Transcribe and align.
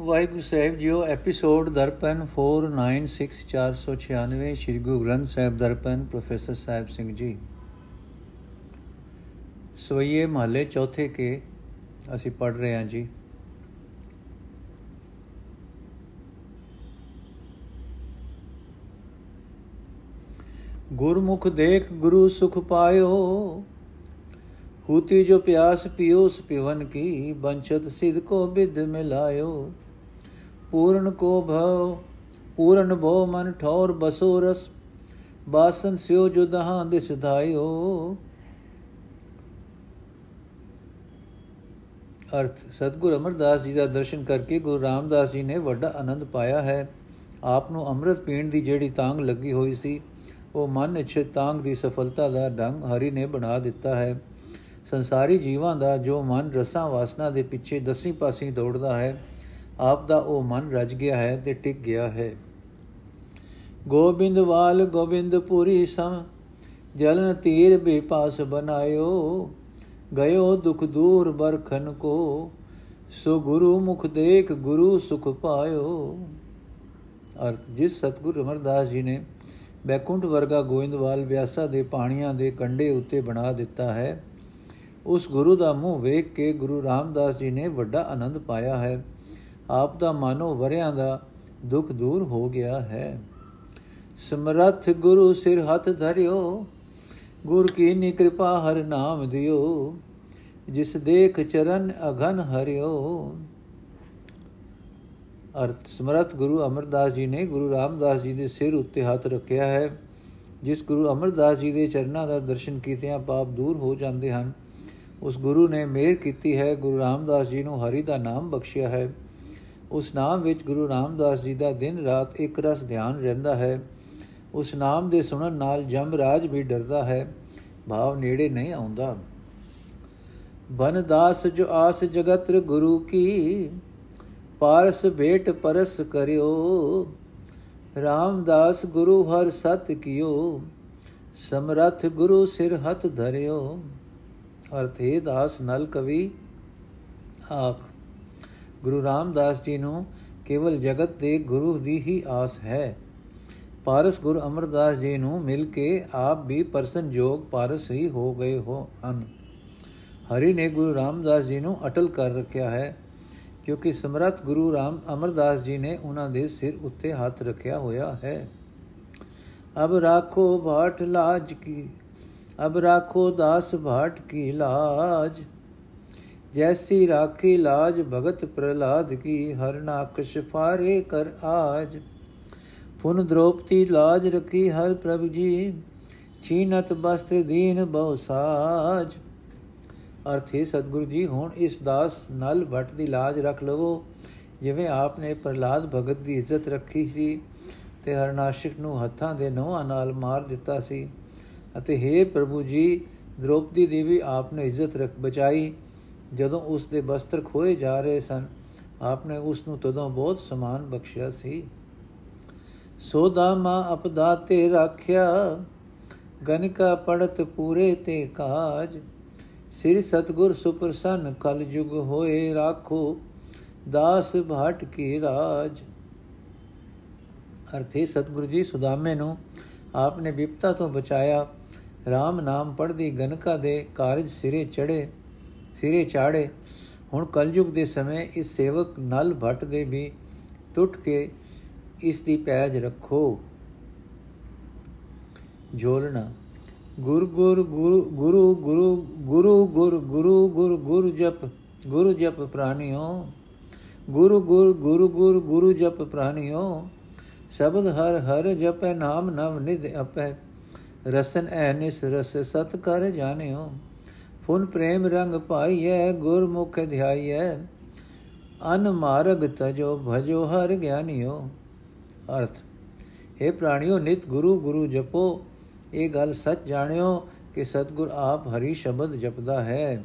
ਵਾਹਿਗੁਰੂ 0.00 0.40
ਸਾਹਿਬ 0.40 0.78
ਜੀਓ 0.78 1.02
episode 1.02 1.68
Darpan 1.68 2.26
496496 2.32 4.54
Shri 4.54 4.78
Guru 4.78 5.04
Granth 5.04 5.26
Sahib 5.26 5.56
Darpan, 5.56 6.04
professor 6.04 6.54
Sahib 6.54 6.88
Singh 6.88 7.14
ji. 7.14 7.38
ਸਵਈਏ 9.76 10.26
ਮਹੱਲੇ 10.26 10.64
ਚੌਥੇ 10.64 11.08
ਕੇ 11.08 11.42
ਅਸੀਂ 12.14 12.30
ਪੜ 12.30 12.56
ਰਹੇ 12.56 12.74
ਹਾਂ 12.74 12.84
ਜੀ। 12.84 13.08
ਗੁਰਮੁਖ 20.92 21.48
ਦੇਖ 21.48 21.92
ਗੁਰੂ 21.92 22.28
ਸੁਖ 22.28 22.58
ਪਾਇਓ, 22.58 23.64
ਹੂਤੀ 24.88 25.24
ਜੋ 25.24 25.38
ਪਿਆਸ 25.38 25.88
ਪਿਓ, 25.88 26.28
ਸਪਿਵਨ 26.28 26.84
ਕੀ, 26.84 27.32
ਬੰਚਤ 27.32 27.84
ਸਿਧ 27.84 28.18
ਕੋ 28.18 28.46
ਬਿਦ 28.46 28.78
ਮਿਲਾਇਓ। 28.78 29.72
ਪੂਰਨ 30.70 31.10
ਕੋ 31.10 31.42
ਭਉ, 31.42 31.96
ਪੂਰਨ 32.56 32.94
ਭਉ 32.94 33.26
ਮਨ 33.26 33.52
ਠੌਰ 33.52 33.92
ਬਸੋ 33.92 34.40
ਰਸ, 34.40 34.68
ਬਾਸਨ 35.48 35.96
ਸਿਓ 35.96 36.28
ਜੋ 36.28 36.46
ਦਹਾਂ 36.46 36.84
ਦਿਸ 36.86 37.12
ਧਾਇਓ। 37.12 38.16
ਅਰਥ, 42.40 42.58
ਸਤਗੁਰ 42.72 43.16
ਅਮਰਦਾਸ 43.16 43.62
ਜੀ 43.62 43.72
ਦਾ 43.72 43.86
ਦਰਸ਼ਨ 43.86 44.24
ਕਰਕੇ 44.24 44.58
ਗੁਰੂ 44.58 44.82
ਰਾਮਦਾਸ 44.82 45.32
ਜੀ 45.32 45.42
ਨੇ 45.42 45.58
ਵੱਡਾ 45.58 45.92
ਆਨੰਦ 45.96 46.24
ਪਾਇਆ 46.24 46.60
ਹੈ। 46.60 46.88
ਆਪ 47.44 47.70
ਨੂੰ 47.72 47.86
ਅੰਮ੍ਰਿਤ 47.88 48.20
ਪੀਣ 48.20 48.48
ਦੀ 48.50 48.60
ਜਿਹੜੀ 48.60 48.88
ਤਾਂਗ 48.90 49.20
ਲੱਗੀ 49.20 49.52
ਹੋਈ 49.52 49.74
ਸੀ, 49.74 50.00
ਉਹ 50.54 50.68
ਮਨ 50.68 50.96
ਇਛੇ 50.96 51.24
ਤਾਂਗ 51.24 51.60
ਦੀ 51.60 51.74
ਸਫਲਤਾ 51.74 52.28
ਦਾ 52.28 52.48
ਢੰਗ 52.48 52.84
ਹਰੀ 52.84 53.10
ਨੇ 53.10 53.26
ਬਣਾ 53.26 53.58
ਦਿੱਤਾ 53.58 53.94
ਹੈ। 53.94 54.20
ਸੰਸਾਰੀ 54.84 55.38
ਜੀਵਾਂ 55.38 55.76
ਦਾ 55.76 55.96
ਜੋ 55.96 56.22
ਮਨ 56.22 56.50
ਰਸਾਂ 56.52 56.88
ਵਾਸਨਾ 56.88 57.30
ਦੇ 57.30 57.42
ਪਿੱਛੇ 57.42 57.80
ਦਸੀ 57.80 58.12
ਪਾਸੀ 58.12 58.50
ਦੌੜਦਾ 58.50 58.96
ਹੈ 58.96 59.22
ਆਪ 59.80 60.06
ਦਾ 60.08 60.16
ਉਹ 60.16 60.42
ਮਨ 60.42 60.70
ਰਜ 60.72 60.94
ਗਿਆ 60.94 61.16
ਹੈ 61.16 61.36
ਤੇ 61.44 61.52
ਟਿਕ 61.54 61.80
ਗਿਆ 61.80 62.08
ਹੈ। 62.08 62.32
ਗੋਬਿੰਦਵਾਲ 63.88 64.84
ਗੋਬਿੰਦਪੁਰੀ 64.84 65.84
ਸਮ 65.86 66.22
ਜਲਨ 66.96 67.34
ਤੀਰ 67.34 67.78
ਬੇਪਾਸ 67.78 68.40
ਬਨਾਇਓ, 68.40 69.50
ਗਇਓ 70.16 70.56
ਦੁਖ 70.56 70.84
ਦੂਰ 70.84 71.30
ਬਰਖਨ 71.32 71.92
ਕੋ, 71.92 72.50
ਸੋ 73.10 73.40
ਗੁਰੂ 73.40 73.78
ਮੁਖ 73.80 74.06
ਦੇਖ 74.06 74.52
ਗੁਰੂ 74.52 74.98
ਸੁਖ 74.98 75.28
ਪਾਇਓ। 75.28 76.18
ਅਰਥ, 77.48 77.70
ਜਿਸ 77.70 77.98
ਸਤਗੁਰ 78.00 78.40
ਅਮਰਦਾਸ 78.42 78.88
ਜੀ 78.88 79.02
ਨੇ 79.02 79.24
ਬੈਕੁੰਠ 79.86 80.24
ਵਰਗਾ 80.24 80.62
ਗੋਇੰਦਵਾਲ 80.62 81.24
ਵਿਆਸਾ 81.24 81.66
ਦੇ 81.66 81.82
ਪਾਣੀਆਂ 81.82 82.32
ਦੇ 82.34 82.50
ਕੰਡੇ 82.50 82.90
ਉੱਤੇ 82.90 83.20
ਬਣਾ 83.20 83.52
ਦਿੱਤਾ 83.52 83.92
ਹੈ, 83.94 84.22
ਉਸ 85.06 85.28
ਗੁਰੂ 85.28 85.56
ਦਾ 85.56 85.72
ਮੂੰਹ 85.72 85.98
ਵੇਖ 85.98 86.32
ਕੇ 86.32 86.52
ਗੁਰੂ 86.52 86.82
ਰਾਮਦਾਸ 86.82 87.38
ਜੀ 87.38 87.50
ਨੇ 87.50 87.68
ਵੱਡਾ 87.68 88.02
ਆਨੰਦ 88.02 88.38
ਪਾਇਆ 88.38 88.76
ਹੈ। 88.76 89.04
ਆਪ 89.70 89.98
ਦਾ 89.98 90.12
ਮਾਨੋ 90.12 90.54
ਵਰਿਆਂ 90.54 90.92
ਦਾ 90.92 91.20
ਦੁੱਖ 91.64 91.92
ਦੂਰ 91.92 92.22
ਹੋ 92.22 92.48
ਗਿਆ 92.48 92.80
ਹੈ। 92.80 93.20
ਸਮਰੱਥ 94.18 94.90
ਗੁਰੂ 94.90 95.32
ਸਿਰ 95.32 95.64
ਹੱਥ 95.64 95.88
ਧਰਿਓ, 95.88 96.66
ਗੁਰ 97.46 97.70
ਕੀ 97.72 97.94
ਨੀ 97.94 98.12
ਕਿਰਪਾ 98.12 98.58
ਹਰ 98.60 98.82
ਨਾਮ 98.84 99.28
ਦਿਓ, 99.28 99.94
ਜਿਸ 100.68 100.96
ਦੇਖ 100.96 101.40
ਚਰਨ 101.40 101.92
ਅਗਨ 102.08 102.40
ਹਰਿਓ। 102.40 103.34
ਅਰਥ, 105.64 105.86
ਸਮਰੱਥ 105.86 106.34
ਗੁਰੂ 106.36 106.64
ਅਮਰਦਾਸ 106.66 107.12
ਜੀ 107.12 107.26
ਨੇ 107.26 107.44
ਗੁਰੂ 107.46 107.70
ਰਾਮਦਾਸ 107.70 108.22
ਜੀ 108.22 108.32
ਦੇ 108.32 108.48
ਸਿਰ 108.48 108.74
ਉੱਤੇ 108.74 109.04
ਹੱਥ 109.04 109.26
ਰੱਖਿਆ 109.26 109.66
ਹੈ, 109.66 109.90
ਜਿਸ 110.62 110.84
ਗੁਰੂ 110.84 111.12
ਅਮਰਦਾਸ 111.12 111.58
ਜੀ 111.58 111.72
ਦੇ 111.72 111.86
ਚਰਨਾਂ 111.86 112.26
ਦਾ 112.28 112.38
ਦਰਸ਼ਨ 112.38 112.78
ਕੀਤਿਆਂ 112.78 113.18
ਪਾਪ 113.18 113.48
ਦੂਰ 113.48 113.76
ਹੋ 113.76 113.94
ਜਾਂਦੇ 113.94 114.32
ਹਨ, 114.32 114.52
ਉਸ 115.22 115.38
ਗੁਰੂ 115.38 115.68
ਨੇ 115.68 115.84
ਮਿਹਰ 115.84 116.14
ਕੀਤੀ 116.14 116.56
ਹੈ, 116.56 116.74
ਗੁਰੂ 116.74 116.98
ਰਾਮਦਾਸ 116.98 117.48
ਜੀ 117.48 117.62
ਨੂੰ 117.62 117.88
ਹਰੀ 117.88 118.02
ਦਾ 118.02 118.16
ਨਾਮ 118.18 118.50
ਬਖਸ਼ਿਆ 118.50 118.88
ਹੈ। 118.88 119.12
ਉਸ 119.90 120.14
ਨਾਮ 120.14 120.40
ਵਿੱਚ 120.40 120.64
ਗੁਰੂ 120.64 120.88
ਰਾਮਦਾਸ 120.88 121.42
ਜੀ 121.42 121.54
ਦਾ 121.54 121.72
ਦਿਨ 121.72 122.04
ਰਾਤ 122.04 122.40
ਇੱਕ 122.40 122.66
ਰਸ 122.66 122.84
ਧਿਆਨ 122.84 123.20
ਰਹਿੰਦਾ 123.20 123.54
ਹੈ। 123.54 123.80
ਉਸ 124.54 124.74
ਨਾਮ 124.74 125.10
ਦੇ 125.10 125.22
ਸੁਣਨ 125.22 125.52
ਨਾਲ 125.52 125.84
ਜਮਰਾਜ 125.84 126.46
ਵੀ 126.46 126.62
ਡਰਦਾ 126.62 127.02
ਹੈ। 127.02 127.34
ਭਾਵ 127.88 128.18
ਨੇੜੇ 128.18 128.48
ਨਹੀਂ 128.48 128.72
ਆਉਂਦਾ। 128.72 129.16
ਬਨਦਾਸ 130.70 131.46
ਜੋ 131.46 131.66
ਆਸ 131.70 132.04
ਜਗਤਰ 132.04 132.60
ਗੁਰੂ 132.60 132.98
ਕੀ, 132.98 133.70
ਪਾਰਸ 134.58 135.06
ਭੇਟ 135.06 135.50
ਪਰਸ 135.50 136.00
ਕਰਿਓ। 136.00 137.06
ਰਾਮਦਾਸ 138.02 138.86
ਗੁਰੂ 138.86 139.22
ਹਰ 139.22 139.50
ਸਤ 139.50 139.92
ਕੀਓ, 139.92 140.60
ਸਮਰਥ 141.34 142.06
ਗੁਰੂ 142.06 142.46
ਸਿਰ 142.46 142.76
ਹੱਥ 142.76 143.06
ਧਰਿਓ। 143.16 143.78
ਅਰਥੇ 144.80 145.20
ਦਾਸ 145.20 145.60
ਨਲ 145.60 145.86
ਕਵੀ 145.86 146.30
ਆਖ। 147.52 147.80
ਗੁਰੂ 148.86 149.02
ਰਾਮਦਾਸ 149.02 149.62
ਜੀ 149.62 149.78
ਨੂੰ 149.78 150.06
ਕੇਵਲ 150.44 150.76
ਜਗਤ 150.76 151.16
ਦੇ 151.16 151.38
ਗੁਰੂ 151.38 151.78
ਦੀ 151.78 152.02
ਹੀ 152.02 152.22
ਆਸ 152.28 152.58
ਹੈ। 152.60 152.96
ਪਾਰਸ 153.84 154.20
ਗੁਰੂ 154.20 154.40
ਅਮਰਦਾਸ 154.40 154.96
ਜੀ 154.96 155.18
ਨੂੰ 155.18 155.40
ਮਿਲ 155.40 155.64
ਕੇ 155.66 156.04
ਆਪ 156.14 156.46
ਵੀ 156.46 156.62
ਪਰਸਨ 156.62 157.10
ਜੋਗ 157.10 157.40
ਪਾਰਸ 157.40 157.90
ਹੀ 157.90 158.08
ਹੋ 158.08 158.34
ਗਏ 158.34 158.58
ਹੋ 158.58 158.88
ਹਨ। 159.04 159.24
ਹਰੀ 160.28 160.52
ਨੇ 160.52 160.68
ਗੁਰੂ 160.68 160.94
ਰਾਮਦਾਸ 160.94 161.44
ਜੀ 161.44 161.60
ਨੂੰ 161.60 161.86
ਅਟਲ 161.86 162.08
ਕਰ 162.08 162.30
ਰੱਖਿਆ 162.30 162.70
ਹੈ 162.70 162.96
ਕਿਉਂਕਿ 163.64 163.92
ਸਮਰੱਥ 163.92 164.42
ਗੁਰੂ 164.42 164.72
ਰਾਮ 164.72 165.00
ਅਮਰਦਾਸ 165.14 165.62
ਜੀ 165.62 165.78
ਨੇ 165.78 165.98
ਉਹਨਾਂ 166.02 166.30
ਦੇ 166.30 166.48
ਸਿਰ 166.48 166.74
ਉੱਤੇ 166.82 167.12
ਹੱਥ 167.12 167.42
ਰੱਖਿਆ 167.42 167.78
ਹੋਇਆ 167.78 168.18
ਹੈ। 168.24 168.48
ਅਬ 169.84 169.94
ਰਾਖੋ 169.94 170.58
ਬਾਟ 170.58 171.02
ਲਾਜ 171.02 171.52
ਕੀ, 171.52 171.88
ਅਬ 172.66 172.78
ਰਾਖੋ 172.78 173.30
ਦਾਸ 173.30 173.74
ਭਾਟ 173.74 174.20
ਕੀ 174.20 174.52
ਲਾਜ 174.52 175.42
ਜੈਸੀ 176.56 177.06
ਰਾਖੀ 177.08 177.56
ਲਾਜ 177.56 178.00
ਭਗਤ 178.02 178.44
ਪ੍ਰਲਾਦ 178.44 179.12
ਕੀ, 179.14 179.52
ਹਰ 179.52 179.80
ਨਾਕਸ਼ 179.80 180.36
ਫਾਰੇ 180.52 181.00
ਕਰ 181.00 181.28
ਆਜ। 181.44 181.96
ਪੁਨ 183.02 183.26
ਦ੍ਰੋਪਤੀ 183.26 183.84
ਲਾਜ 183.84 184.28
ਰਖੀ 184.28 184.68
ਹਰ 184.70 184.94
ਪ੍ਰਭ 184.94 185.26
ਜੀ 185.26 185.72
ਚੀਨਤ 186.42 186.92
ਬਸਤਰ 186.92 187.42
ਦੀਨ 187.42 187.84
ਬਹੁ 187.84 188.14
ਸਾਜ। 188.16 189.16
ਅਰਥੇ 190.34 190.64
ਸਤਿਗੁਰੂ 190.64 191.04
ਜੀ, 191.04 191.26
ਹੁਣ 191.26 191.50
ਇਸ 191.56 191.78
ਦਾਸ 191.78 192.26
ਨਲ 192.32 192.64
ਭਟ 192.64 192.94
ਦੀ 192.94 193.06
ਲਾਜ 193.06 193.40
ਰੱਖ 193.40 193.62
ਲਵੋ, 193.64 194.02
ਜਿਵੇਂ 194.62 194.88
ਆਪਨੇ 194.88 195.34
ਪ੍ਰਲਾਦ 195.34 195.90
ਭਗਤ 195.94 196.20
ਦੀ 196.20 196.34
ਇੱਜ਼ਤ 196.34 196.68
ਰੱਖੀ 196.68 197.06
ਸੀ 197.08 197.40
ਤੇ 198.04 198.14
ਹਰਨਾਸ਼ਿਕ 198.14 198.80
ਨੂੰ 198.80 199.02
ਹੱਥਾਂ 199.04 199.34
ਦੇ 199.34 199.50
ਨੋਹਾਂ 199.50 199.84
ਨਾਲ 199.84 200.12
ਮਾਰ 200.14 200.46
ਦਿੱਤਾ 200.48 200.80
ਸੀ। 200.80 201.08
ਅਤੇ 201.78 201.96
हे 201.96 202.28
ਪ੍ਰਭੂ 202.30 202.62
ਜੀ, 202.62 203.00
ਦ੍ਰੋਪਦੀ 203.40 203.86
ਦੀ 203.86 204.02
ਵੀ 204.02 204.20
ਆਪਨੇ 204.24 204.66
ਇੱਜ਼ਤ 204.66 204.96
ਰੱਖ 204.96 205.18
ਬਚਾਈ 205.20 205.72
ਜਦੋਂ 206.34 206.60
ਉਸ 206.60 206.86
ਦੇ 206.86 207.00
ਬਸਤਰ 207.00 207.40
ਖੋਏ 207.40 207.74
ਜਾ 207.74 208.00
ਰਹੇ 208.00 208.20
ਸਨ, 208.20 208.46
ਆਪਨੇ 209.02 209.36
ਉਸ 209.36 209.68
ਨੂੰ 209.68 209.78
ਤਦੋਂ 209.78 210.10
ਬਹੁਤ 210.10 210.38
ਸਮਾਨ 210.38 210.82
ਬਖਸ਼ਿਆ 210.82 211.30
ਸੀ। 211.30 211.64
ਸੋਦਾ 212.98 213.54
ਮਾ 213.54 213.88
ਅਪਦਾ 213.92 214.34
ਤੇ 214.34 214.70
ਰਾਖਿਆ, 214.70 215.58
ਗਨਕਾ 216.48 216.94
ਪੜਤ 216.94 217.40
ਪੂਰੇ 217.42 217.94
ਤੇ 217.94 218.26
ਕਾਜ। 218.26 218.98
ਸ੍ਰੀ 219.72 220.02
ਸਤਗੁਰ 220.02 220.52
ਸੁਪਰਸਨ 220.52 221.34
ਕਲ 221.40 221.64
ਜੁਗ 221.64 221.92
ਹੋਏ 221.92 222.54
ਰਾਖੋ, 222.54 223.20
ਦਾਸ 223.90 224.36
ਭਾਟ 224.36 224.84
ਕੀ 224.84 225.20
ਰਾਜ। 225.20 225.80
ਅਰਥੇ 227.76 228.06
ਸਤਗੁਰੂ 228.06 228.46
ਜੀ, 228.46 228.64
ਸੁਦਾਮੇ 228.64 229.14
ਨੂੰ 229.14 229.36
ਆਪਨੇ 229.94 230.30
ਵਿਪਤਾ 230.30 230.72
ਤੋਂ 230.72 230.88
ਬਚਾਇਆ 230.88 231.46
RAM 232.06 232.40
ਨਾਮ 232.40 232.74
ਪੜਦੀ 232.74 233.10
ਗਨਕਾ 233.10 233.56
ਦੇ 233.56 233.86
ਕਾਰਜ 233.94 234.28
ਸਿਰੇ 234.28 234.64
ਚੜੇ 234.64 235.08
ਸਿਰੇ 235.76 236.04
ਚਾੜੇ 236.04 236.48
ਹੁਣ 237.12 237.24
ਕਲਯੁਗ 237.24 237.66
ਦੇ 237.66 237.84
ਸਮੇਂ 237.84 238.26
ਇਸ 238.36 238.56
ਸੇਵਕ 238.56 238.98
ਨਲ 239.00 239.34
ਭਟ 239.34 239.64
ਦੇ 239.64 239.84
ਵੀ 239.84 240.10
ਟੁੱਟ 240.74 240.96
ਕੇ 240.96 241.28
ਇਸ 242.02 242.20
ਦੀ 242.20 242.36
ਪੈਜ 242.36 242.76
ਰੱਖੋ। 242.76 243.40
ਜੋਲਣਾ, 245.74 246.32
ਗੁਰ 247.00 247.26
ਗੁਰ 247.26 247.62
ਗੁਰੂ 247.62 248.02
ਗੁਰੂ 248.10 248.54
ਗੁਰੂ 248.54 248.96
ਗੁਰੂ 249.20 249.66
ਗੁਰ 249.66 249.98
ਗੁਰੂ 249.98 250.48
ਗੁਰ 250.48 250.76
ਗੁਰ 250.76 251.10
ਜਪ, 251.10 251.44
ਗੁਰੂ 251.86 252.12
ਜਪ 252.12 252.40
ਪ੍ਰਾਨਿਓ 252.42 253.26
ਗੁਰੂ 254.10 254.40
ਗੁਰ 254.40 254.72
ਗੁਰੂ 254.72 255.08
ਗੁਰ 255.08 255.40
ਗੁਰੂ 255.40 255.72
ਜਪ 255.72 256.02
ਪ੍ਰਾਨਿਓ 256.02 256.88
ਸ਼ਬਦ 257.50 257.86
ਹਰ 257.86 258.18
ਹਰ 258.18 258.52
ਜਪੈ 258.54 258.94
ਨਾਮ 258.94 259.30
ਨਵ 259.30 259.58
ਨਿਧ 259.58 259.86
ਅਪੈ 260.00 260.32
ਰਸਨ 261.06 261.48
ਐ 261.48 261.72
ਨਿਸ 261.72 262.04
ਰਸ 262.04 262.36
ਸਤ 262.36 262.76
ਕਰ 262.76 263.10
ਜਾਣਿਓ। 263.10 263.70
ਫੁਨ 264.46 264.66
ਪ੍ਰੇਮ 264.66 265.06
ਰੰਗ 265.06 265.34
ਪਾਈਐ, 265.34 266.12
ਗੁਰਮੁਖ 266.12 266.80
ਧਿਆਈਐ। 266.80 267.56
ਅਨ 268.74 268.90
ਮਾਰਗ 268.90 269.38
ਤਜੋ 269.38 270.00
ਭਜੋ 270.08 270.44
ਹਰ 270.44 270.74
ਗਿਆਨਿਓ। 270.74 271.48
ਅਰਥ 272.38 272.58
हे 273.42 273.52
ਪ੍ਰਾਣਿਓ, 273.52 273.98
ਨਿਤ 273.98 274.26
ਗੁਰੂ 274.26 274.60
ਗੁਰੂ 274.60 274.86
ਜਪੋ। 274.86 275.44
ਇਹ 275.94 276.10
ਗੱਲ 276.10 276.32
ਸੱਚ 276.32 276.58
ਜਾਣਿਓ 276.66 277.28
ਕਿ 277.54 277.64
ਸਤਗੁਰ 277.64 278.08
ਆਪ 278.08 278.48
ਹਰੀ 278.48 278.74
ਸ਼ਬਦ 278.74 279.14
ਜਪਦਾ 279.14 279.62
ਹੈ। 279.62 280.04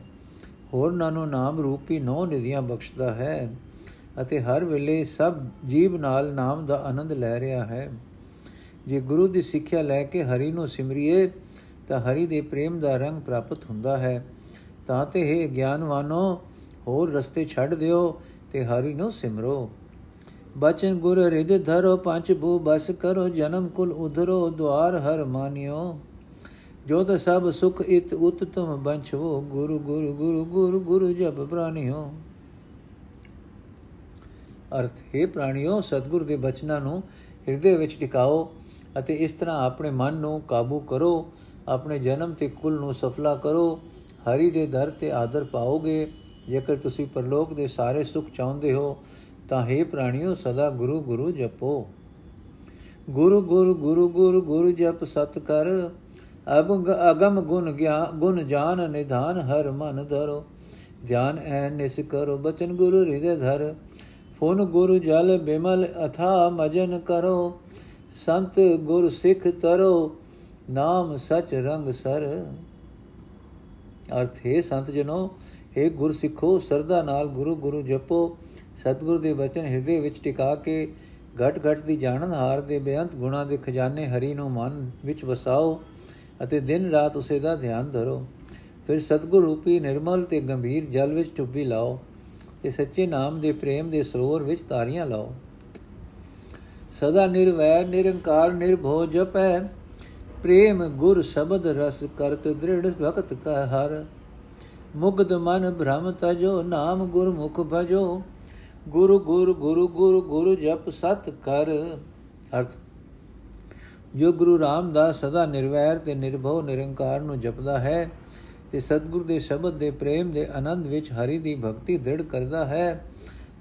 ਹੋਰ 0.74 0.92
ਨਾਨੋ 0.92 1.26
ਨਾਮ 1.26 1.60
ਰੂਪੀ 1.60 2.00
ਨੌ 2.00 2.26
ਨਿਧੀਆਂ 2.26 2.62
ਬਖਸ਼ਦਾ 2.62 3.14
ਹੈ 3.14 3.56
ਅਤੇ 4.22 4.40
ਹਰ 4.40 4.66
ਵੇਲੇ 4.66 5.04
ਸਭ 5.04 5.36
ਜੀਵ 5.68 5.98
ਨਾਲ 5.98 6.34
ਨਾਮ 6.34 6.66
ਦਾ 6.66 6.76
ਆਨੰਦ 6.76 7.12
ਲੈ 7.12 7.40
ਰਿਹਾ 7.40 7.66
ਹੈ। 7.66 7.92
ਜੇ 8.88 9.02
ਗੁਰੂ 9.02 9.28
ਦੀ 9.28 9.42
ਸਿੱਖਿਆ 9.42 9.82
ਲੈ 9.82 10.04
ਕੇ 10.04 10.24
ਹਰੀ 10.24 10.52
ਨੂੰ 10.52 10.68
ਸਿਮਰਿਏ 10.68 11.30
ਤਾਂ 11.92 12.00
ਹਰੀ 12.00 12.26
ਦੇ 12.26 12.42
ਪ੍ਰੇਮ 12.42 12.80
ਦਾ 12.80 12.96
ਰੰਗ 12.98 13.22
ਪ੍ਰਾਪਤ 13.22 13.66
ਹੁੰਦਾ 13.70 13.98
ਹੈ। 13.98 14.26
ਤਾਂ 14.88 15.06
ਤੇ 15.06 15.24
ਹੈ 15.28 15.48
ਗਿਆਨਵਾਨੋ, 15.56 16.42
ਹੋਰ 16.88 17.12
ਰਸਤੇ 17.12 17.46
ਛੱਡ 17.46 17.74
ਦਿਓ 17.74 18.22
ਤੇ 18.52 18.64
ਹਰੀ 18.66 18.94
ਨੂੰ 18.94 19.12
ਸਿਮਰੋ। 19.12 19.70
ਬਚਨ 20.58 21.00
ਗੁਰ 21.00 21.20
ਰਿਦ 21.20 21.66
ਧਰੋ, 21.66 21.98
ਪੰਜ 21.98 22.32
ਭੂ 22.34 22.60
ਬਸ 22.60 22.90
ਕਰੋ, 22.92 23.28
ਜਨਮ 23.30 23.68
ਕੁਲ 23.68 23.92
ਉਧਰੋ 23.92 24.50
ਦਵਾਰ 24.50 24.98
ਹਰ 24.98 25.26
ਮਾਨਿਓ। 25.26 26.00
ਜੋ 26.88 27.04
ਤ 27.04 27.20
ਸਭ 27.20 27.50
ਸੁਖ 27.52 27.82
ਇਤ 27.82 28.14
ਉਤ 28.14 28.44
ਤੁਮ 28.44 28.76
ਬੰਛੋ 28.84 29.42
ਗੁਰੂ 29.42 29.80
ਗੁਰੂ 29.80 30.14
ਗੁਰੂ 30.14 30.46
ਗੁਰੂ 30.46 30.80
ਗੁਰੂ 30.80 31.12
ਜਪ 31.14 31.42
ਪ੍ਰਾਨਿਓ 31.42 32.12
ਅਰਥ, 34.80 35.02
ਹੈ 35.16 35.26
ਪ੍ਰਾਣਿਓ, 35.28 35.82
ਸਤਗੁਰ 35.82 36.24
ਦੇ 36.24 36.36
ਬਚਨਾਂ 36.38 36.82
ਨੂੰ 36.82 37.02
ਹਿਰਦੇ 37.48 37.76
ਵਿੱਚ 37.78 37.98
ਟਿਕਾਓ 38.00 38.52
ਅਤੇ 39.00 39.14
ਇਸ 39.16 39.34
ਤਰ੍ਹਾਂ 39.34 39.66
ਆਪਣੇ 39.66 39.92
ਮਨ 39.92 40.14
ਨੂੰ 40.14 40.40
ਕਾਬੂ 40.42 40.80
ਕਰੋ। 40.80 41.14
ਆਪਣੇ 41.72 42.00
ਜਨਮ 42.00 42.34
ਤੇ 42.34 42.48
ਕੁਲ 42.48 42.80
ਨੂੰ 42.80 42.94
ਸਫਲਾ 42.94 43.36
ਕਰੋ। 43.36 43.80
ਹਰੀ 44.24 44.52
ਦੇ 44.52 44.68
ਦਰ 44.68 44.90
ਤੇ 44.90 45.12
ਆਦਰ 45.12 45.44
ਪਾਓਗੇ। 45.44 46.12
ਜੇਕਰ 46.50 46.76
ਤੁਸੀਂ 46.76 47.08
ਪਰਲੋਕ 47.08 47.54
ਦੇ 47.54 47.68
ਸਾਰੇ 47.68 48.04
ਸੁਖ 48.04 48.26
ਚਾਹੁੰਦੇ 48.34 48.74
ਹੋ, 48.74 48.98
ਤਾਂ 49.50 49.68
हे 49.68 49.86
ਪ੍ਰਾਣਿਓ, 49.86 50.34
ਸਦਾ 50.34 50.70
ਗੁਰੂ 50.70 51.02
ਗੁਰੂ 51.02 51.32
ਜਪੋ। 51.32 51.88
ਗੁਰੂ 53.10 53.42
ਗੁਰੂ 53.42 53.76
ਗੁਰੂ 53.76 54.10
ਗੁਰੂ 54.10 54.42
ਗੁਰੂ 54.42 54.72
ਜਪ 54.72 55.04
ਸਤ 55.04 55.40
ਕਰ 55.40 55.90
ਅਬੰਗ 56.60 56.88
ਅਗਮ 57.12 57.42
ਗੁਣ 57.42 57.72
ਗਿਆਨ 57.72 58.20
ਗੁਣ 58.20 58.44
ਜਾਨ 58.44 58.92
ਨਿਧਾਨ 58.92 59.40
ਹਰ 59.40 59.72
ਮਨ 59.72 60.06
ਧਰੋ। 60.06 60.44
ਧਿਆਨ 61.08 61.40
ਐ 61.40 61.70
ਨਿਸ 61.70 62.00
ਕਰੋ, 62.10 62.38
ਬਚਨ 62.38 62.76
ਗੁਰੂ 62.76 62.98
ਹਿਰਦੇ 63.04 63.36
ਧਰ। 63.36 63.76
ਫੁਨ 64.40 64.66
ਗੁਰੂ 64.66 64.98
ਜਲ 64.98 65.38
ਬਿਮਲ 65.38 65.88
ਅਥਾ 66.06 66.50
ਮਜਨ 66.50 67.00
ਕਰੋ। 67.00 67.60
ਸੰਤ 68.16 68.60
ਗੁਰ 68.60 69.10
ਸਿੱਖ 69.10 69.48
ਤਰੋ। 69.48 70.16
ਨਾਮ 70.70 71.16
ਸਚ 71.18 71.54
ਰੰਗ 71.54 71.92
ਸਰ। 71.92 72.26
ਅਰਥ, 74.12 74.46
ਹੈ 74.46 74.62
ਸੰਤ 74.62 74.92
ਜਨੋ 74.92 75.30
ਏ 75.78 75.90
ਗੁਰ 75.90 76.12
ਸਿੱਖੋ, 76.12 76.58
ਸਰਦਾ 76.60 77.02
ਨਾਲ 77.02 77.28
ਗੁਰੂ 77.28 77.56
ਗੁਰੂ 77.56 77.82
ਜਪੋ। 77.82 78.38
ਸਤਿਗੁਰ 78.76 79.18
ਦੇ 79.18 79.34
ਬਚਨ 79.34 79.66
ਹਿਰਦੇ 79.66 80.00
ਵਿੱਚ 80.00 80.20
ਟਿਕਾ 80.20 80.56
ਕੇ 80.56 80.94
ਘਟ 81.42 81.60
ਘਟ 81.68 81.80
ਦੀ 81.80 81.96
ਜਾਣਨ 81.96 82.34
ਹਾਰ 82.34 82.62
ਦੇ 82.62 82.80
ਬੇਅੰਤ 82.80 83.16
ਗੁਣਾ 83.16 83.44
ਦੇ 83.44 83.58
ਖਜ਼ਾਨੇ 83.58 84.08
ਹਰੀ 84.08 84.34
ਨੂੰ 84.34 84.52
ਮਨ 84.52 84.90
ਵਿੱਚ 85.06 85.26
ਵਸਾਓ 85.26 85.80
ਅਤੇ 86.44 86.60
ਦਿਨ 86.60 86.90
ਰਾਤ 86.92 87.18
ਉਸੇ 87.18 87.40
ਦਾ 87.40 87.56
ਧਿਆਨ 87.56 87.92
ਧਰੋ। 87.92 88.26
ਫਿਰ 88.88 89.00
ਸਤਿਗੁਰ 89.00 89.44
ਰੂਪੀ 89.44 89.80
ਨਿਰਮਲ 89.80 90.24
ਤੇ 90.24 90.42
ਗੰਭੀਰ 90.42 90.86
ਜਲ 90.86 91.14
ਵਿੱਚ 91.14 91.32
ਟੁੱਬੀ 91.36 91.64
ਲਾਓ 91.64 92.00
ਤੇ 92.64 92.70
ਸੱਚੇ 92.70 93.08
ਨਾਮ 93.08 93.40
ਦੇ 93.40 93.52
ਪ੍ਰੇਮ 93.52 93.90
ਦੇ 93.90 94.04
ਸਰੋਵਰ 94.04 94.44
ਵਿੱਚ 94.44 94.62
ਤਾਰੀਆਂ 94.62 95.06
ਲਾਓ। 95.06 95.32
ਸਦਾ 96.92 97.26
ਨਿਰਵੈਰ, 97.28 97.88
ਨਿਰੰਕਾਰ, 97.88 98.52
ਨਿਰਭਉ 98.54 99.06
ਜਪੈ। 99.06 99.60
ਪ੍ਰੇਮ 100.44 100.84
ਗੁਰ 100.90 101.22
ਸ਼ਬਦ 101.22 101.68
ਰਸ 101.68 102.04
ਕਰਤ 102.18 102.48
ਦ੍ਰਿੜ 102.48 102.88
ਭਗਤ 102.88 103.34
ਕਾ 103.34 103.66
ਹਰ। 103.66 104.06
ਮੁਗਧ 104.96 105.34
ਮਨ 105.34 105.72
ਭ੍ਰਮ 105.74 106.12
ਤਜੋ, 106.12 106.62
ਨਾਮ 106.62 107.06
ਗੁਰਮੁਖ 107.06 107.60
ਭਜੋ। 107.74 108.22
ਗੁਰੂ 108.90 109.20
ਗੁਰ 109.20 109.54
ਗੁਰੂ 109.54 109.88
ਗੁਰ 109.88 110.22
ਗੁਰੂ 110.22 110.56
ਜਪ 110.56 110.90
ਸਤ 110.90 111.30
ਕਰ। 111.30 111.72
ਅਰਥ, 112.60 112.68
ਜੋ 114.16 114.32
ਗੁਰੂ 114.34 114.60
ਰਾਮਦਾਸ 114.60 115.20
ਸਦਾ 115.22 115.46
ਨਿਰਵੈਰ 115.46 115.98
ਤੇ 115.98 116.16
ਨਿਰਭਉ 116.16 116.62
ਨਿਰੰਕਾਰ 116.62 117.22
ਨੂੰ 117.22 117.40
ਜਪਦਾ 117.40 117.78
ਹੈ, 117.78 118.10
ਤੇ 118.72 118.80
ਸਤਗੁਰ 118.80 119.24
ਦੇ 119.24 119.40
ਸ਼ਬਦ 119.40 119.74
ਦੇ 119.74 119.92
ਪ੍ਰੇਮ 119.92 120.32
ਦੇ 120.32 120.46
ਆਨੰਦ 120.46 120.88
ਵਿੱਚ 120.88 121.12
ਹਰੀ 121.12 121.38
ਦੀ 121.38 121.56
ਭਗਤੀ 121.56 121.98
ਦ੍ਰਿੜ 121.98 122.22
ਕਰਦਾ 122.22 122.66
ਹੈ, 122.66 123.06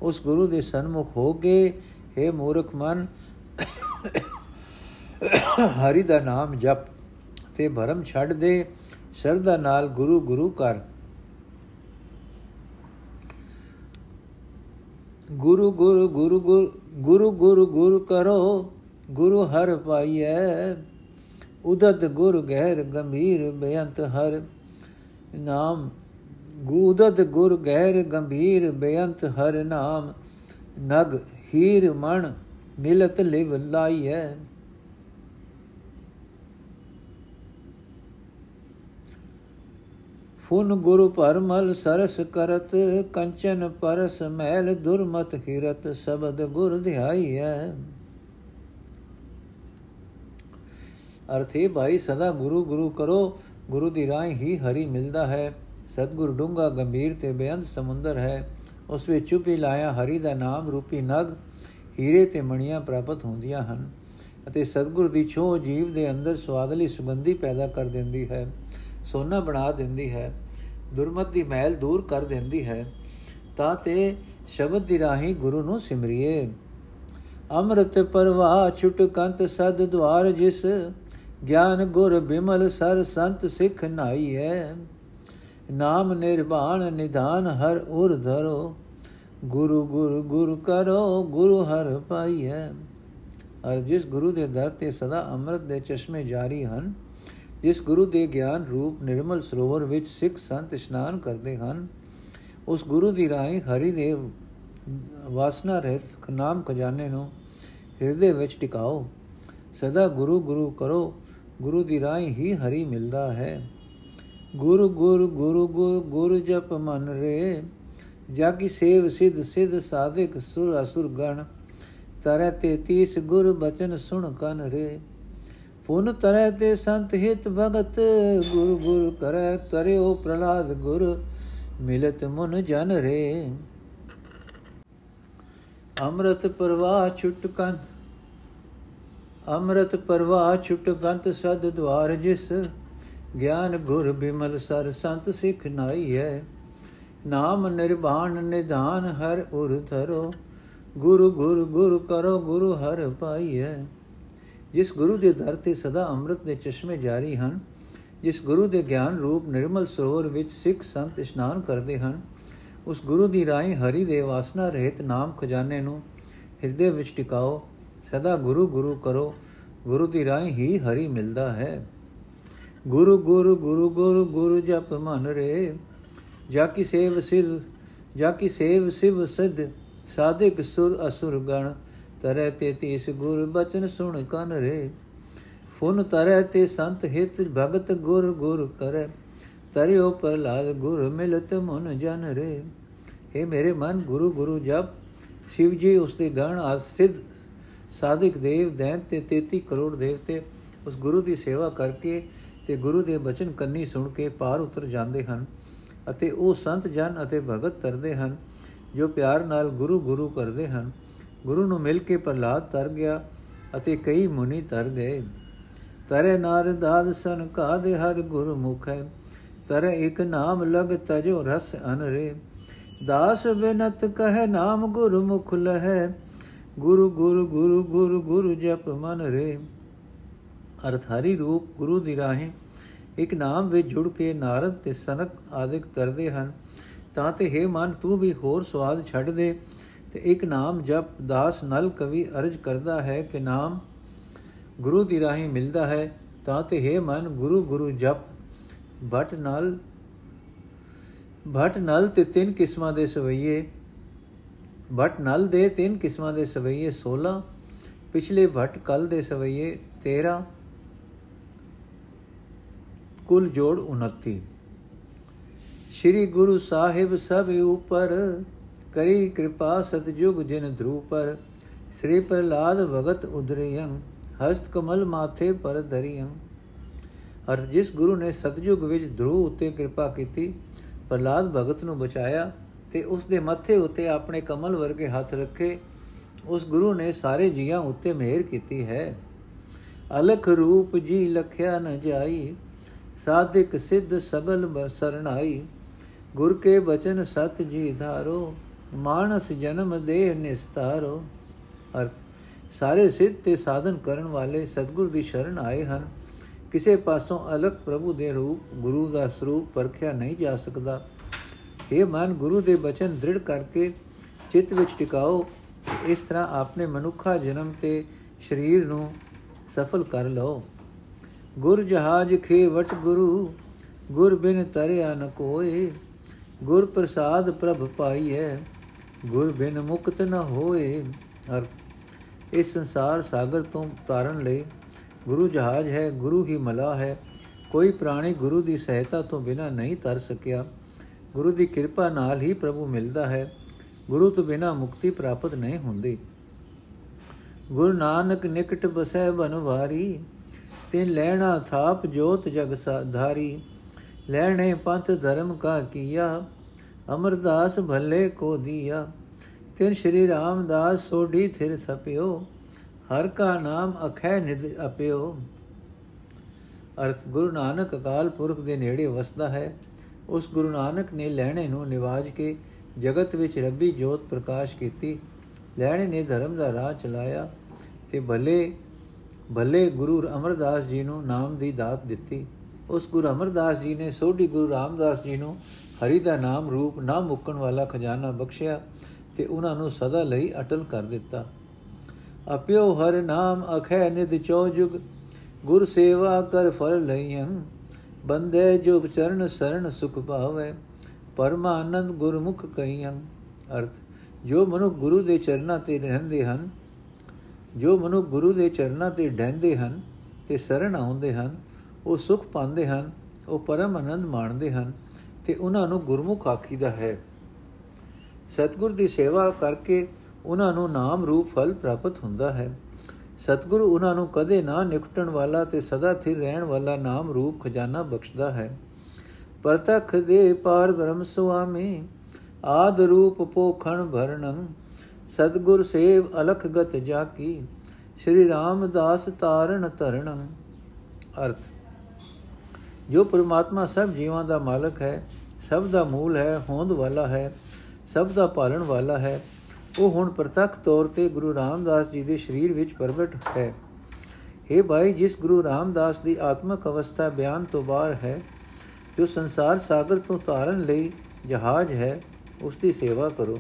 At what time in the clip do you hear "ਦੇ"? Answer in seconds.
0.46-0.60, 8.32-8.64, 65.92-66.10, 94.32-94.46, 95.60-95.80, 98.06-98.26, 103.90-104.14, 155.16-155.32, 156.44-156.54, 158.66-158.82, 164.04-164.20, 196.14-196.30, 203.02-203.18, 239.30-239.58, 252.92-253.06, 255.48-255.68, 256.32-256.44, 259.06-259.20, 283.24-283.38, 308.12-308.32, 312.60-312.76, 368.60-368.76, 405.22-405.38, 408.52-408.68, 430.16-430.52, 452.22-452.36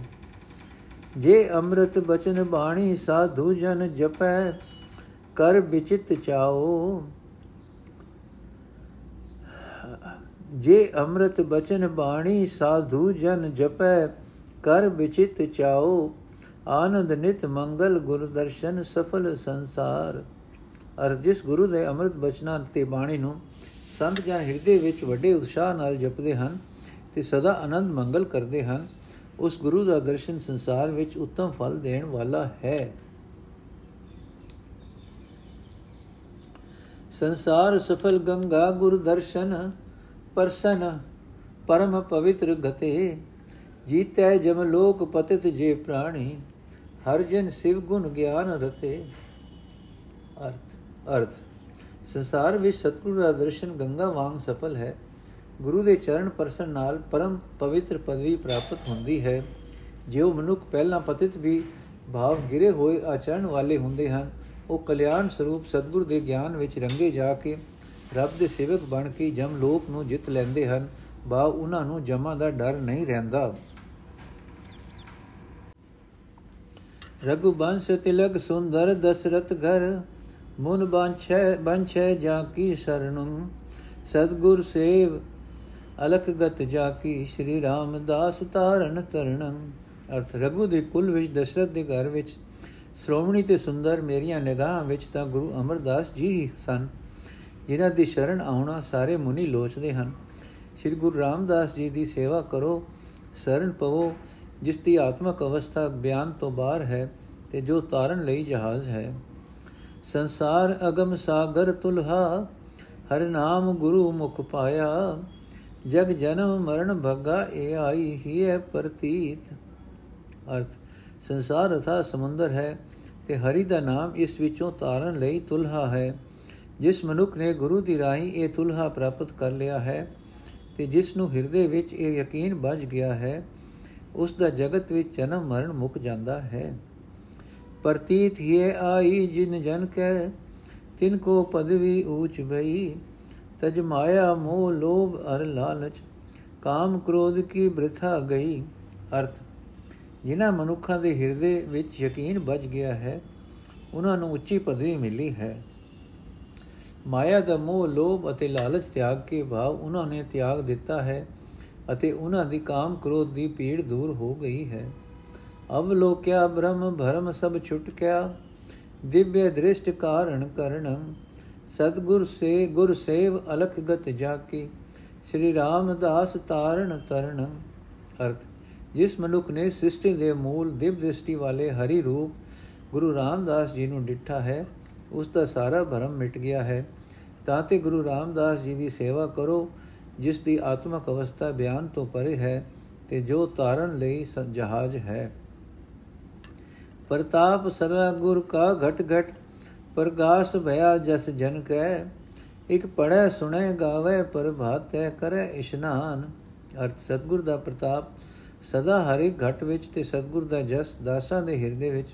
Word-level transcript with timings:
ਜੇ 1.16 1.50
ਅੰਮ੍ਰਿਤ 1.50 1.98
ਬਚਨ 1.98 2.44
ਬਾਣੀ, 2.44 2.96
ਸਾਧੂ 2.96 3.54
ਜਨ 3.54 3.94
ਜਪੈ, 3.94 4.52
ਕਰ 5.36 5.60
ਵਿਚਿਤ 5.60 6.12
ਚਾਓ। 6.12 7.02
ਜੇ 10.50 10.90
ਅੰਮ੍ਰਿਤ 10.96 11.40
ਬਚਨ 11.40 11.88
ਬਾਣੀ 11.88 12.46
ਸਾਧੂ 12.46 13.12
ਜਨ 13.12 13.50
ਜਪੈ, 13.54 14.06
ਕਰ 14.62 14.88
ਵਿਚਿਤ 14.88 15.42
ਚਾਓ। 15.42 16.14
ਆਨੰਦ 16.68 17.12
ਨਿਤ 17.12 17.44
ਮੰਗਲ 17.46 17.98
ਗੁਰ 17.98 18.26
ਦਰਸ਼ਨ 18.26 18.82
ਸਫਲ 18.82 19.36
ਸੰਸਾਰ। 19.36 20.24
ਅਰ 21.06 21.14
ਜਿਸ 21.14 21.44
ਗੁਰੂ 21.44 21.66
ਦੇ 21.66 21.86
ਅੰਮ੍ਰਿਤ 21.88 22.12
ਬਚਨਾਂ 22.12 22.58
ਤੇ 22.74 22.84
ਬਾਣੀ 22.84 23.18
ਨੂੰ 23.18 23.40
ਸੰਤ 23.98 24.20
ਜਨ 24.20 24.40
ਹਿਰਦੇ 24.40 24.78
ਵਿੱਚ 24.78 25.04
ਵੱਡੇ 25.04 25.34
ਉਤਸ਼ਾਹ 25.34 25.74
ਨਾਲ 25.74 25.96
ਜਪਦੇ 25.96 26.34
ਹਨ 26.34 26.58
ਤੇ 27.14 27.22
ਸਦਾ 27.22 27.52
ਆਨੰਦ 27.52 27.92
ਮੰਗਲ 27.92 28.24
ਕਰਦੇ 28.24 28.62
ਹਨ, 28.62 28.86
ਉਸ 29.40 29.58
ਗੁਰੂ 29.60 29.84
ਦਾ 29.84 29.98
ਦਰਸ਼ਨ 30.00 30.38
ਸੰਸਾਰ 30.38 30.90
ਵਿੱਚ 30.90 31.16
ਉੱਤਮ 31.16 31.50
ਫਲ 31.50 31.78
ਦੇਣ 31.78 32.04
ਵਾਲਾ 32.04 32.48
ਹੈ। 32.64 32.92
ਸੰਸਾਰ 37.10 37.78
ਸਫਲ 37.78 38.18
ਗੰਗਾ 38.18 38.70
ਗੁਰ 38.70 38.96
ਦਰਸ਼ਨ 38.96 39.70
ਪਰਸਨ 40.36 40.98
ਪਰਮ 41.66 42.00
ਪਵਿੱਤਰ 42.00 42.54
ਗਤੇ, 42.54 43.16
ਜੀਤੈ 43.86 44.36
ਜਮ 44.36 44.62
ਲੋਕ 44.62 45.02
ਪਤਿਤ 45.12 45.46
ਜੇ 45.46 45.74
ਪ੍ਰਾਣੀ, 45.74 46.36
ਹਰ 47.06 47.22
ਜਨ 47.22 47.48
ਸਿਵ 47.50 47.80
ਗੁਣ 47.80 48.08
ਗਿਆਨ 48.08 48.50
ਰਤੇ। 48.62 49.04
ਅਰਥ 50.46 50.78
ਅਰਥ, 51.16 51.40
ਸੰਸਾਰ 52.04 52.58
ਵਿੱਚ 52.58 52.76
ਸਤਿਗੁਰੂ 52.76 53.18
ਦਾ 53.18 53.32
ਦਰਸ਼ਨ 53.32 53.70
ਗੰਗਾ 53.70 54.10
ਵਾਂਗ 54.10 54.38
ਸਫਲ 54.38 54.76
ਹੈ। 54.76 54.94
ਗੁਰੂ 55.62 55.82
ਦੇ 55.82 55.94
ਚਰਨ 55.96 56.28
ਪਰਸਨ 56.28 56.68
ਨਾਲ 56.68 56.98
ਪਰਮ 57.10 57.38
ਪਵਿੱਤਰ 57.58 57.98
ਪਦਵੀ 57.98 58.36
ਪ੍ਰਾਪਤ 58.36 58.88
ਹੁੰਦੀ 58.88 59.20
ਹੈ। 59.24 59.42
ਜਿਉ 60.08 60.32
ਮਨੁੱਖ 60.32 60.64
ਪਹਿਲਾਂ 60.72 61.00
ਪਤਿਤ 61.00 61.36
ਵੀ 61.36 61.62
ਭਾਵ 62.12 62.38
ਗਿਰੇ 62.50 62.70
ਹੋਏ 62.70 63.00
ਆਚਰਣ 63.06 63.46
ਵਾਲੇ 63.46 63.78
ਹੁੰਦੇ 63.78 64.08
ਹਨ, 64.08 64.30
ਉਹ 64.70 64.78
ਕਲਿਆਣ 64.78 65.28
ਸਰੂਪ 65.28 65.66
ਸਤਿਗੁਰ 65.66 66.04
ਦੇ 66.04 66.20
ਗਿਆਨ 66.20 66.56
ਵਿੱਚ 66.56 66.78
ਰੰਗੇ 66.78 67.10
ਜਾ 67.10 67.32
ਕੇ 67.34 67.56
ਰੱਬ 68.16 68.30
ਦੇ 68.38 68.46
ਸੇਵਕ 68.46 68.84
ਬਣ 68.84 69.08
ਕੇ 69.10 69.30
ਜਮ 69.30 69.56
ਲੋਕ 69.56 69.90
ਨੂੰ 69.90 70.06
ਜਿੱਤ 70.08 70.28
ਲੈਂਦੇ 70.30 70.66
ਹਨ, 70.68 70.88
ਬਾ 71.26 71.42
ਉਹਨਾਂ 71.42 71.84
ਨੂੰ 71.84 72.04
ਜਮਾ 72.04 72.34
ਦਾ 72.34 72.50
ਡਰ 72.50 72.76
ਨਹੀਂ 72.76 73.06
ਰਹਿੰਦਾ। 73.06 73.54
ਰਘੁਬੰਸ 77.24 77.90
ਤਿਲਕ 78.04 78.38
ਸੁੰਦਰ 78.38 78.94
ਦਸਰਤ 78.94 79.52
ਘਰ, 79.54 80.00
ਮੁਨ 80.60 80.84
ਬਾਂਛੈ, 80.84 81.56
ਬੰਛੈ 81.56 82.14
ਜਾ 82.14 82.42
ਕੀ 82.54 82.74
ਸਰਣੰ, 82.74 83.48
ਸਤਗੁਰ 84.06 84.62
ਸੇਵ 84.62 85.18
ਅਲਖ 86.06 86.30
ਗਤ 86.30 86.62
ਜਾ 86.62 86.90
ਕੀ 86.92 87.24
ਸ਼੍ਰੀ 87.24 87.60
ਰਾਮਦਾਸ 87.62 88.42
ਤਾਰਨ 88.52 89.02
ਤਰਣੰ। 89.02 89.56
ਅਰਥ, 90.16 90.34
ਰਘੂ 90.36 90.66
ਦੇ 90.66 90.80
ਕੁਲ 90.82 91.10
ਵਿੱਚ, 91.10 91.30
ਦਸ਼ਰਤ 91.32 91.68
ਦੇ 91.68 91.82
ਘਰ 91.84 92.08
ਵਿੱਚ, 92.08 92.36
ਸ਼੍ਰੋਮਣੀ 92.96 93.42
ਤੇ 93.42 93.56
ਸੁੰਦਰ 93.56 94.00
ਮੇਰੀਆਂ 94.02 94.40
ਨਿਗਾਹਾਂ 94.40 94.84
ਵਿੱਚ 94.84 95.04
ਤਾਂ 95.04 95.26
ਗੁਰੂ 95.26 95.52
ਅਮਰਦਾਸ 95.60 96.12
ਜੀ 96.14 96.28
ਹੀ 96.28 96.50
ਸਨ। 96.58 96.88
ਜਿਨ੍ਹਾਂ 97.70 97.90
ਦੀ 97.90 98.04
ਸ਼ਰਨ 98.04 98.40
ਆਉਣਾ 98.40 98.80
ਸਾਰੇ 98.80 99.16
ਮੁਨੀ 99.16 99.46
ਲੋਚਦੇ 99.46 99.92
ਹਨ। 99.92 100.12
ਸ੍ਰੀ 100.80 100.94
ਗੁਰੂ 100.94 101.18
ਰਾਮਦਾਸ 101.18 101.74
ਜੀ 101.74 101.90
ਦੀ 101.90 102.04
ਸੇਵਾ 102.04 102.40
ਕਰੋ, 102.40 102.84
ਸ਼ਰਨ 103.34 103.70
ਪਵੋ, 103.70 104.12
ਜਿਸ 104.62 104.78
ਦੀ 104.78 104.96
ਆਤਮਕ 104.96 105.40
ਅਵਸਥਾ 105.40 105.88
ਬਿਆਨ 105.88 106.32
ਤੋਂ 106.32 106.50
ਬਾਹਰ 106.50 106.82
ਹੈ 106.82 107.12
ਤੇ 107.50 107.60
ਜੋ 107.60 107.80
ਤਾਰਨ 107.80 108.24
ਲਈ 108.24 108.44
ਜਹਾਜ਼ 108.44 108.88
ਹੈ। 108.88 109.14
ਸੰਸਾਰ 110.02 110.78
ਅਗਮ 110.88 111.16
ਸਾਗਰ 111.16 111.72
ਤੁਲਹਾ, 111.72 112.46
ਹਰ 113.12 113.20
ਨਾਮ 113.20 113.74
ਗੁਰੂ 113.74 114.12
ਮੁਖ 114.12 114.40
ਪਾਇਆ। 114.40 115.18
ਜਗ 115.88 116.06
ਜਨਮ 116.06 116.58
ਮਰਨ 116.58 117.00
ਭਗਾ, 117.00 117.48
ਏ 117.52 117.74
ਆਈ 117.74 118.20
ਹੀ 118.26 118.44
ਹੈ 118.44 118.58
ਪ੍ਰਤੀਤ। 118.58 119.52
ਅਰਥ, 120.56 120.70
ਸੰਸਾਰ 121.20 121.78
ਅਥਾ 121.78 122.02
ਸਮੁੰਦਰ 122.02 122.50
ਹੈ 122.50 122.78
ਤੇ 123.26 123.36
ਹਰੀ 123.36 123.64
ਦਾ 123.64 123.80
ਨਾਮ 123.80 124.16
ਇਸ 124.16 124.40
ਵਿੱਚੋਂ 124.40 124.72
ਤਾਰਨ 124.72 125.18
ਲਈ 125.18 125.40
ਤੁਲਹਾ 125.40 125.90
ਹੈ। 125.90 126.18
ਜਿਸ 126.80 127.04
ਮਨੁੱਖ 127.04 127.36
ਨੇ 127.36 127.52
ਗੁਰੂ 127.54 127.80
ਦੀ 127.80 127.98
ਰਾਹੀਂ 127.98 128.32
ਇਹ 128.32 128.48
ਤੁਲਹਾ 128.48 128.88
ਪ੍ਰਾਪਤ 128.88 129.32
ਕਰ 129.32 129.50
ਲਿਆ 129.50 129.78
ਹੈ 129.78 130.06
ਤੇ 130.76 130.86
ਜਿਸ 130.86 131.16
ਨੂੰ 131.16 131.30
ਹਿਰਦੇ 131.32 131.66
ਵਿੱਚ 131.66 131.92
ਇਹ 131.92 132.14
ਯਕੀਨ 132.20 132.54
ਬਚ 132.54 132.84
ਗਿਆ 132.84 133.14
ਹੈ, 133.14 133.42
ਉਸ 134.16 134.32
ਦਾ 134.34 134.48
ਜਗਤ 134.50 134.92
ਵਿੱਚ 134.92 135.16
ਜਨਮ 135.16 135.46
ਮਰਨ 135.46 135.72
ਮੁੱਕ 135.72 135.98
ਜਾਂਦਾ 135.98 136.40
ਹੈ। 136.40 136.78
ਪ੍ਰਤੀਤ 137.82 138.40
ਹੀ 138.40 138.60
ਆਈ, 138.70 139.26
ਜਿਨ 139.26 139.62
ਜਨ 139.62 139.86
ਕੈ, 139.86 140.28
ਤਿਨ 140.98 141.18
ਕੋ 141.18 141.42
ਪਦਵੀ 141.42 142.02
ਊਚ 142.04 142.40
ਭਈ 142.40 142.94
ਤਜ 143.60 143.80
ਮਾਇਆ 143.80 144.34
ਮੋਹ 144.34 144.72
ਲੋਭ 144.72 145.16
ਅਰ 145.16 145.44
ਲਾਲਚ, 145.44 146.00
ਕਾਮ 146.62 146.98
ਕ੍ਰੋਧ 146.98 147.40
ਕੀ 147.40 147.68
ਬ੍ਰਿਥਾ 147.68 148.18
ਗਈ। 148.20 148.62
ਅਰਥ, 149.20 149.40
ਜਿਨ੍ਹਾਂ 150.24 150.52
ਮਨੁੱਖਾਂ 150.52 150.98
ਦੇ 151.00 151.14
ਹਿਰਦੇ 151.16 151.66
ਵਿੱਚ 151.68 152.00
ਯਕੀਨ 152.00 152.38
ਬਚ 152.38 152.66
ਗਿਆ 152.66 152.94
ਹੈ 152.94 153.20
ਉਹਨਾਂ 153.94 154.16
ਨੂੰ 154.18 154.32
ਉੱਚੀ 154.32 154.58
ਪਦਵੀ 154.58 154.96
ਮਿਲੀ 154.96 155.30
ਹੈ। 155.34 155.56
ਮਾਇਆ 157.06 157.40
ਦਾ 157.40 157.56
ਮੋਹ, 157.56 157.86
ਲੋਭ 157.88 158.30
ਅਤੇ 158.30 158.48
ਲਾਲਚ 158.48 158.86
ਤਿਆਗ 158.86 159.20
ਕੇ 159.20 159.42
ਭਾਵ 159.42 159.80
ਉਹਨਾਂ 159.80 160.06
ਨੇ 160.06 160.22
ਤਿਆਗ 160.22 160.60
ਦਿੱਤਾ 160.60 161.00
ਹੈ 161.02 161.26
ਅਤੇ 161.92 162.10
ਉਹਨਾਂ 162.12 162.44
ਦੀ 162.44 162.58
ਕਾਮ 162.58 162.96
ਕ੍ਰੋਧ 162.96 163.32
ਦੀ 163.34 163.46
ਪੀੜ 163.48 163.80
ਦੂਰ 163.82 164.14
ਹੋ 164.14 164.34
ਗਈ 164.34 164.68
ਹੈ। 164.70 164.84
ਅਬ 165.78 165.92
ਲੋਕਿਆ 165.92 166.46
ਬ੍ਰਹਮ 166.46 166.96
ਭਰਮ 166.96 167.30
ਸਭ 167.32 167.58
ਛੁਟਕਿਆ, 167.64 168.34
ਦਿਵਯ 169.04 169.48
ਦ੍ਰਿਸ਼ਟ 169.50 169.90
ਕਾਰਣ 169.90 170.46
ਕਰਨ 170.48 171.14
ਸਤਗੁਰ 171.68 172.24
ਸੇ 172.24 172.66
ਗੁਰ 172.66 172.94
ਸੇਵ 172.94 173.38
ਅਲਖ 173.54 173.78
ਗਤ 173.80 174.08
ਜਾਕੇ, 174.08 174.68
ਸ੍ਰੀ 175.24 175.52
ਰਾਮਦਾਸ 175.54 176.36
ਤਾਰਨ 176.48 177.00
ਤਰਨ 177.08 177.46
ਅਰਥ, 178.20 178.44
ਜਿਸ 178.94 179.18
ਮਨੁੱਖ 179.20 179.50
ਨੇ 179.50 179.68
ਸ੍ਰਿਸ਼ਟੀ 179.70 180.12
ਦੇ 180.14 180.32
ਮੂਲ 180.32 180.70
ਦਿਵ 180.70 180.94
ਦ੍ਰਿਸ਼ਟੀ 180.94 181.34
ਵਾਲੇ 181.34 181.70
ਹਰੀ 181.70 182.00
ਰੂਪ 182.02 182.30
ਗੁਰੂ 182.92 183.14
ਰਾਮਦਾਸ 183.14 183.74
ਜੀ 183.74 183.86
ਨੂੰ 183.86 184.04
ਡਿੱਠਾ 184.04 184.40
ਹੈ 184.40 184.64
ਉਸ 185.12 185.28
ਦਾ 185.28 185.44
ਸਾਰਾ 185.44 185.84
ਭਰਮ 185.84 186.12
ਮਿਟ 186.12 186.38
ਗਿਆ 186.38 186.62
ਹੈ। 186.62 186.86
ਤਾਂ 187.46 187.62
ਤੇ 187.62 187.78
ਗੁਰੂ 187.78 188.04
ਰਾਮਦਾਸ 188.04 188.62
ਜੀ 188.62 188.74
ਦੀ 188.74 188.88
ਸੇਵਾ 188.88 189.26
ਕਰੋ, 189.26 189.70
ਜਿਸ 190.20 190.40
ਦੀ 190.40 190.58
ਆਤਮਕ 190.62 191.08
ਅਵਸਥਾ 191.08 191.50
ਬਿਆਨ 191.50 191.88
ਤੋਂ 191.88 192.06
ਪਰੇ 192.06 192.36
ਹੈ 192.36 192.64
ਤੇ 193.08 193.20
ਜੋ 193.20 193.46
ਤਾਰਨ 193.46 193.96
ਲਈ 193.96 194.26
ਜਹਾਜ਼ 194.50 194.96
ਹੈ। 194.96 195.30
ਪ੍ਰਤਾਪ 197.08 197.68
ਸਦਾ 197.68 198.12
ਗੁਰ 198.12 198.40
ਕਾ 198.40 198.72
ਘਟ 198.88 199.02
ਘਟ, 199.02 199.32
ਪ੍ਰਗਾਸ 199.94 200.56
ਭਇਆ 200.56 200.98
ਜਸ 200.98 201.30
ਜਨ 201.30 201.60
ਕੈ, 201.60 202.04
ਇਕ 202.70 202.86
ਪੜੈ 202.86 203.28
ਸੁਣੈ 203.28 203.72
ਗਾਵੇ 203.72 204.22
ਪ੍ਰਭਾਤੈ 204.22 205.10
ਕਰੈ 205.10 205.44
ਇਸ਼ਨਾਨ। 205.44 206.30
ਅਰਥ, 206.84 206.98
ਸਤਗੁਰ 206.98 207.42
ਦਾ 207.42 207.56
ਪ੍ਰਤਾਪ 207.56 208.04
ਸਦਾ 208.62 209.00
ਹਰ 209.02 209.20
ਇੱਕ 209.20 209.44
ਘਟ 209.48 209.64
ਵਿੱਚ 209.64 209.86
ਤੇ 209.86 210.02
ਸਤਗੁਰ 210.02 210.44
ਦਾ 210.44 210.60
ਜਸ 210.60 210.94
ਦਾਸਾਂ 210.94 211.42
ਦੇ 211.42 211.62
ਹਿਰਦੇ 211.64 211.90
ਵਿੱਚ 211.90 212.08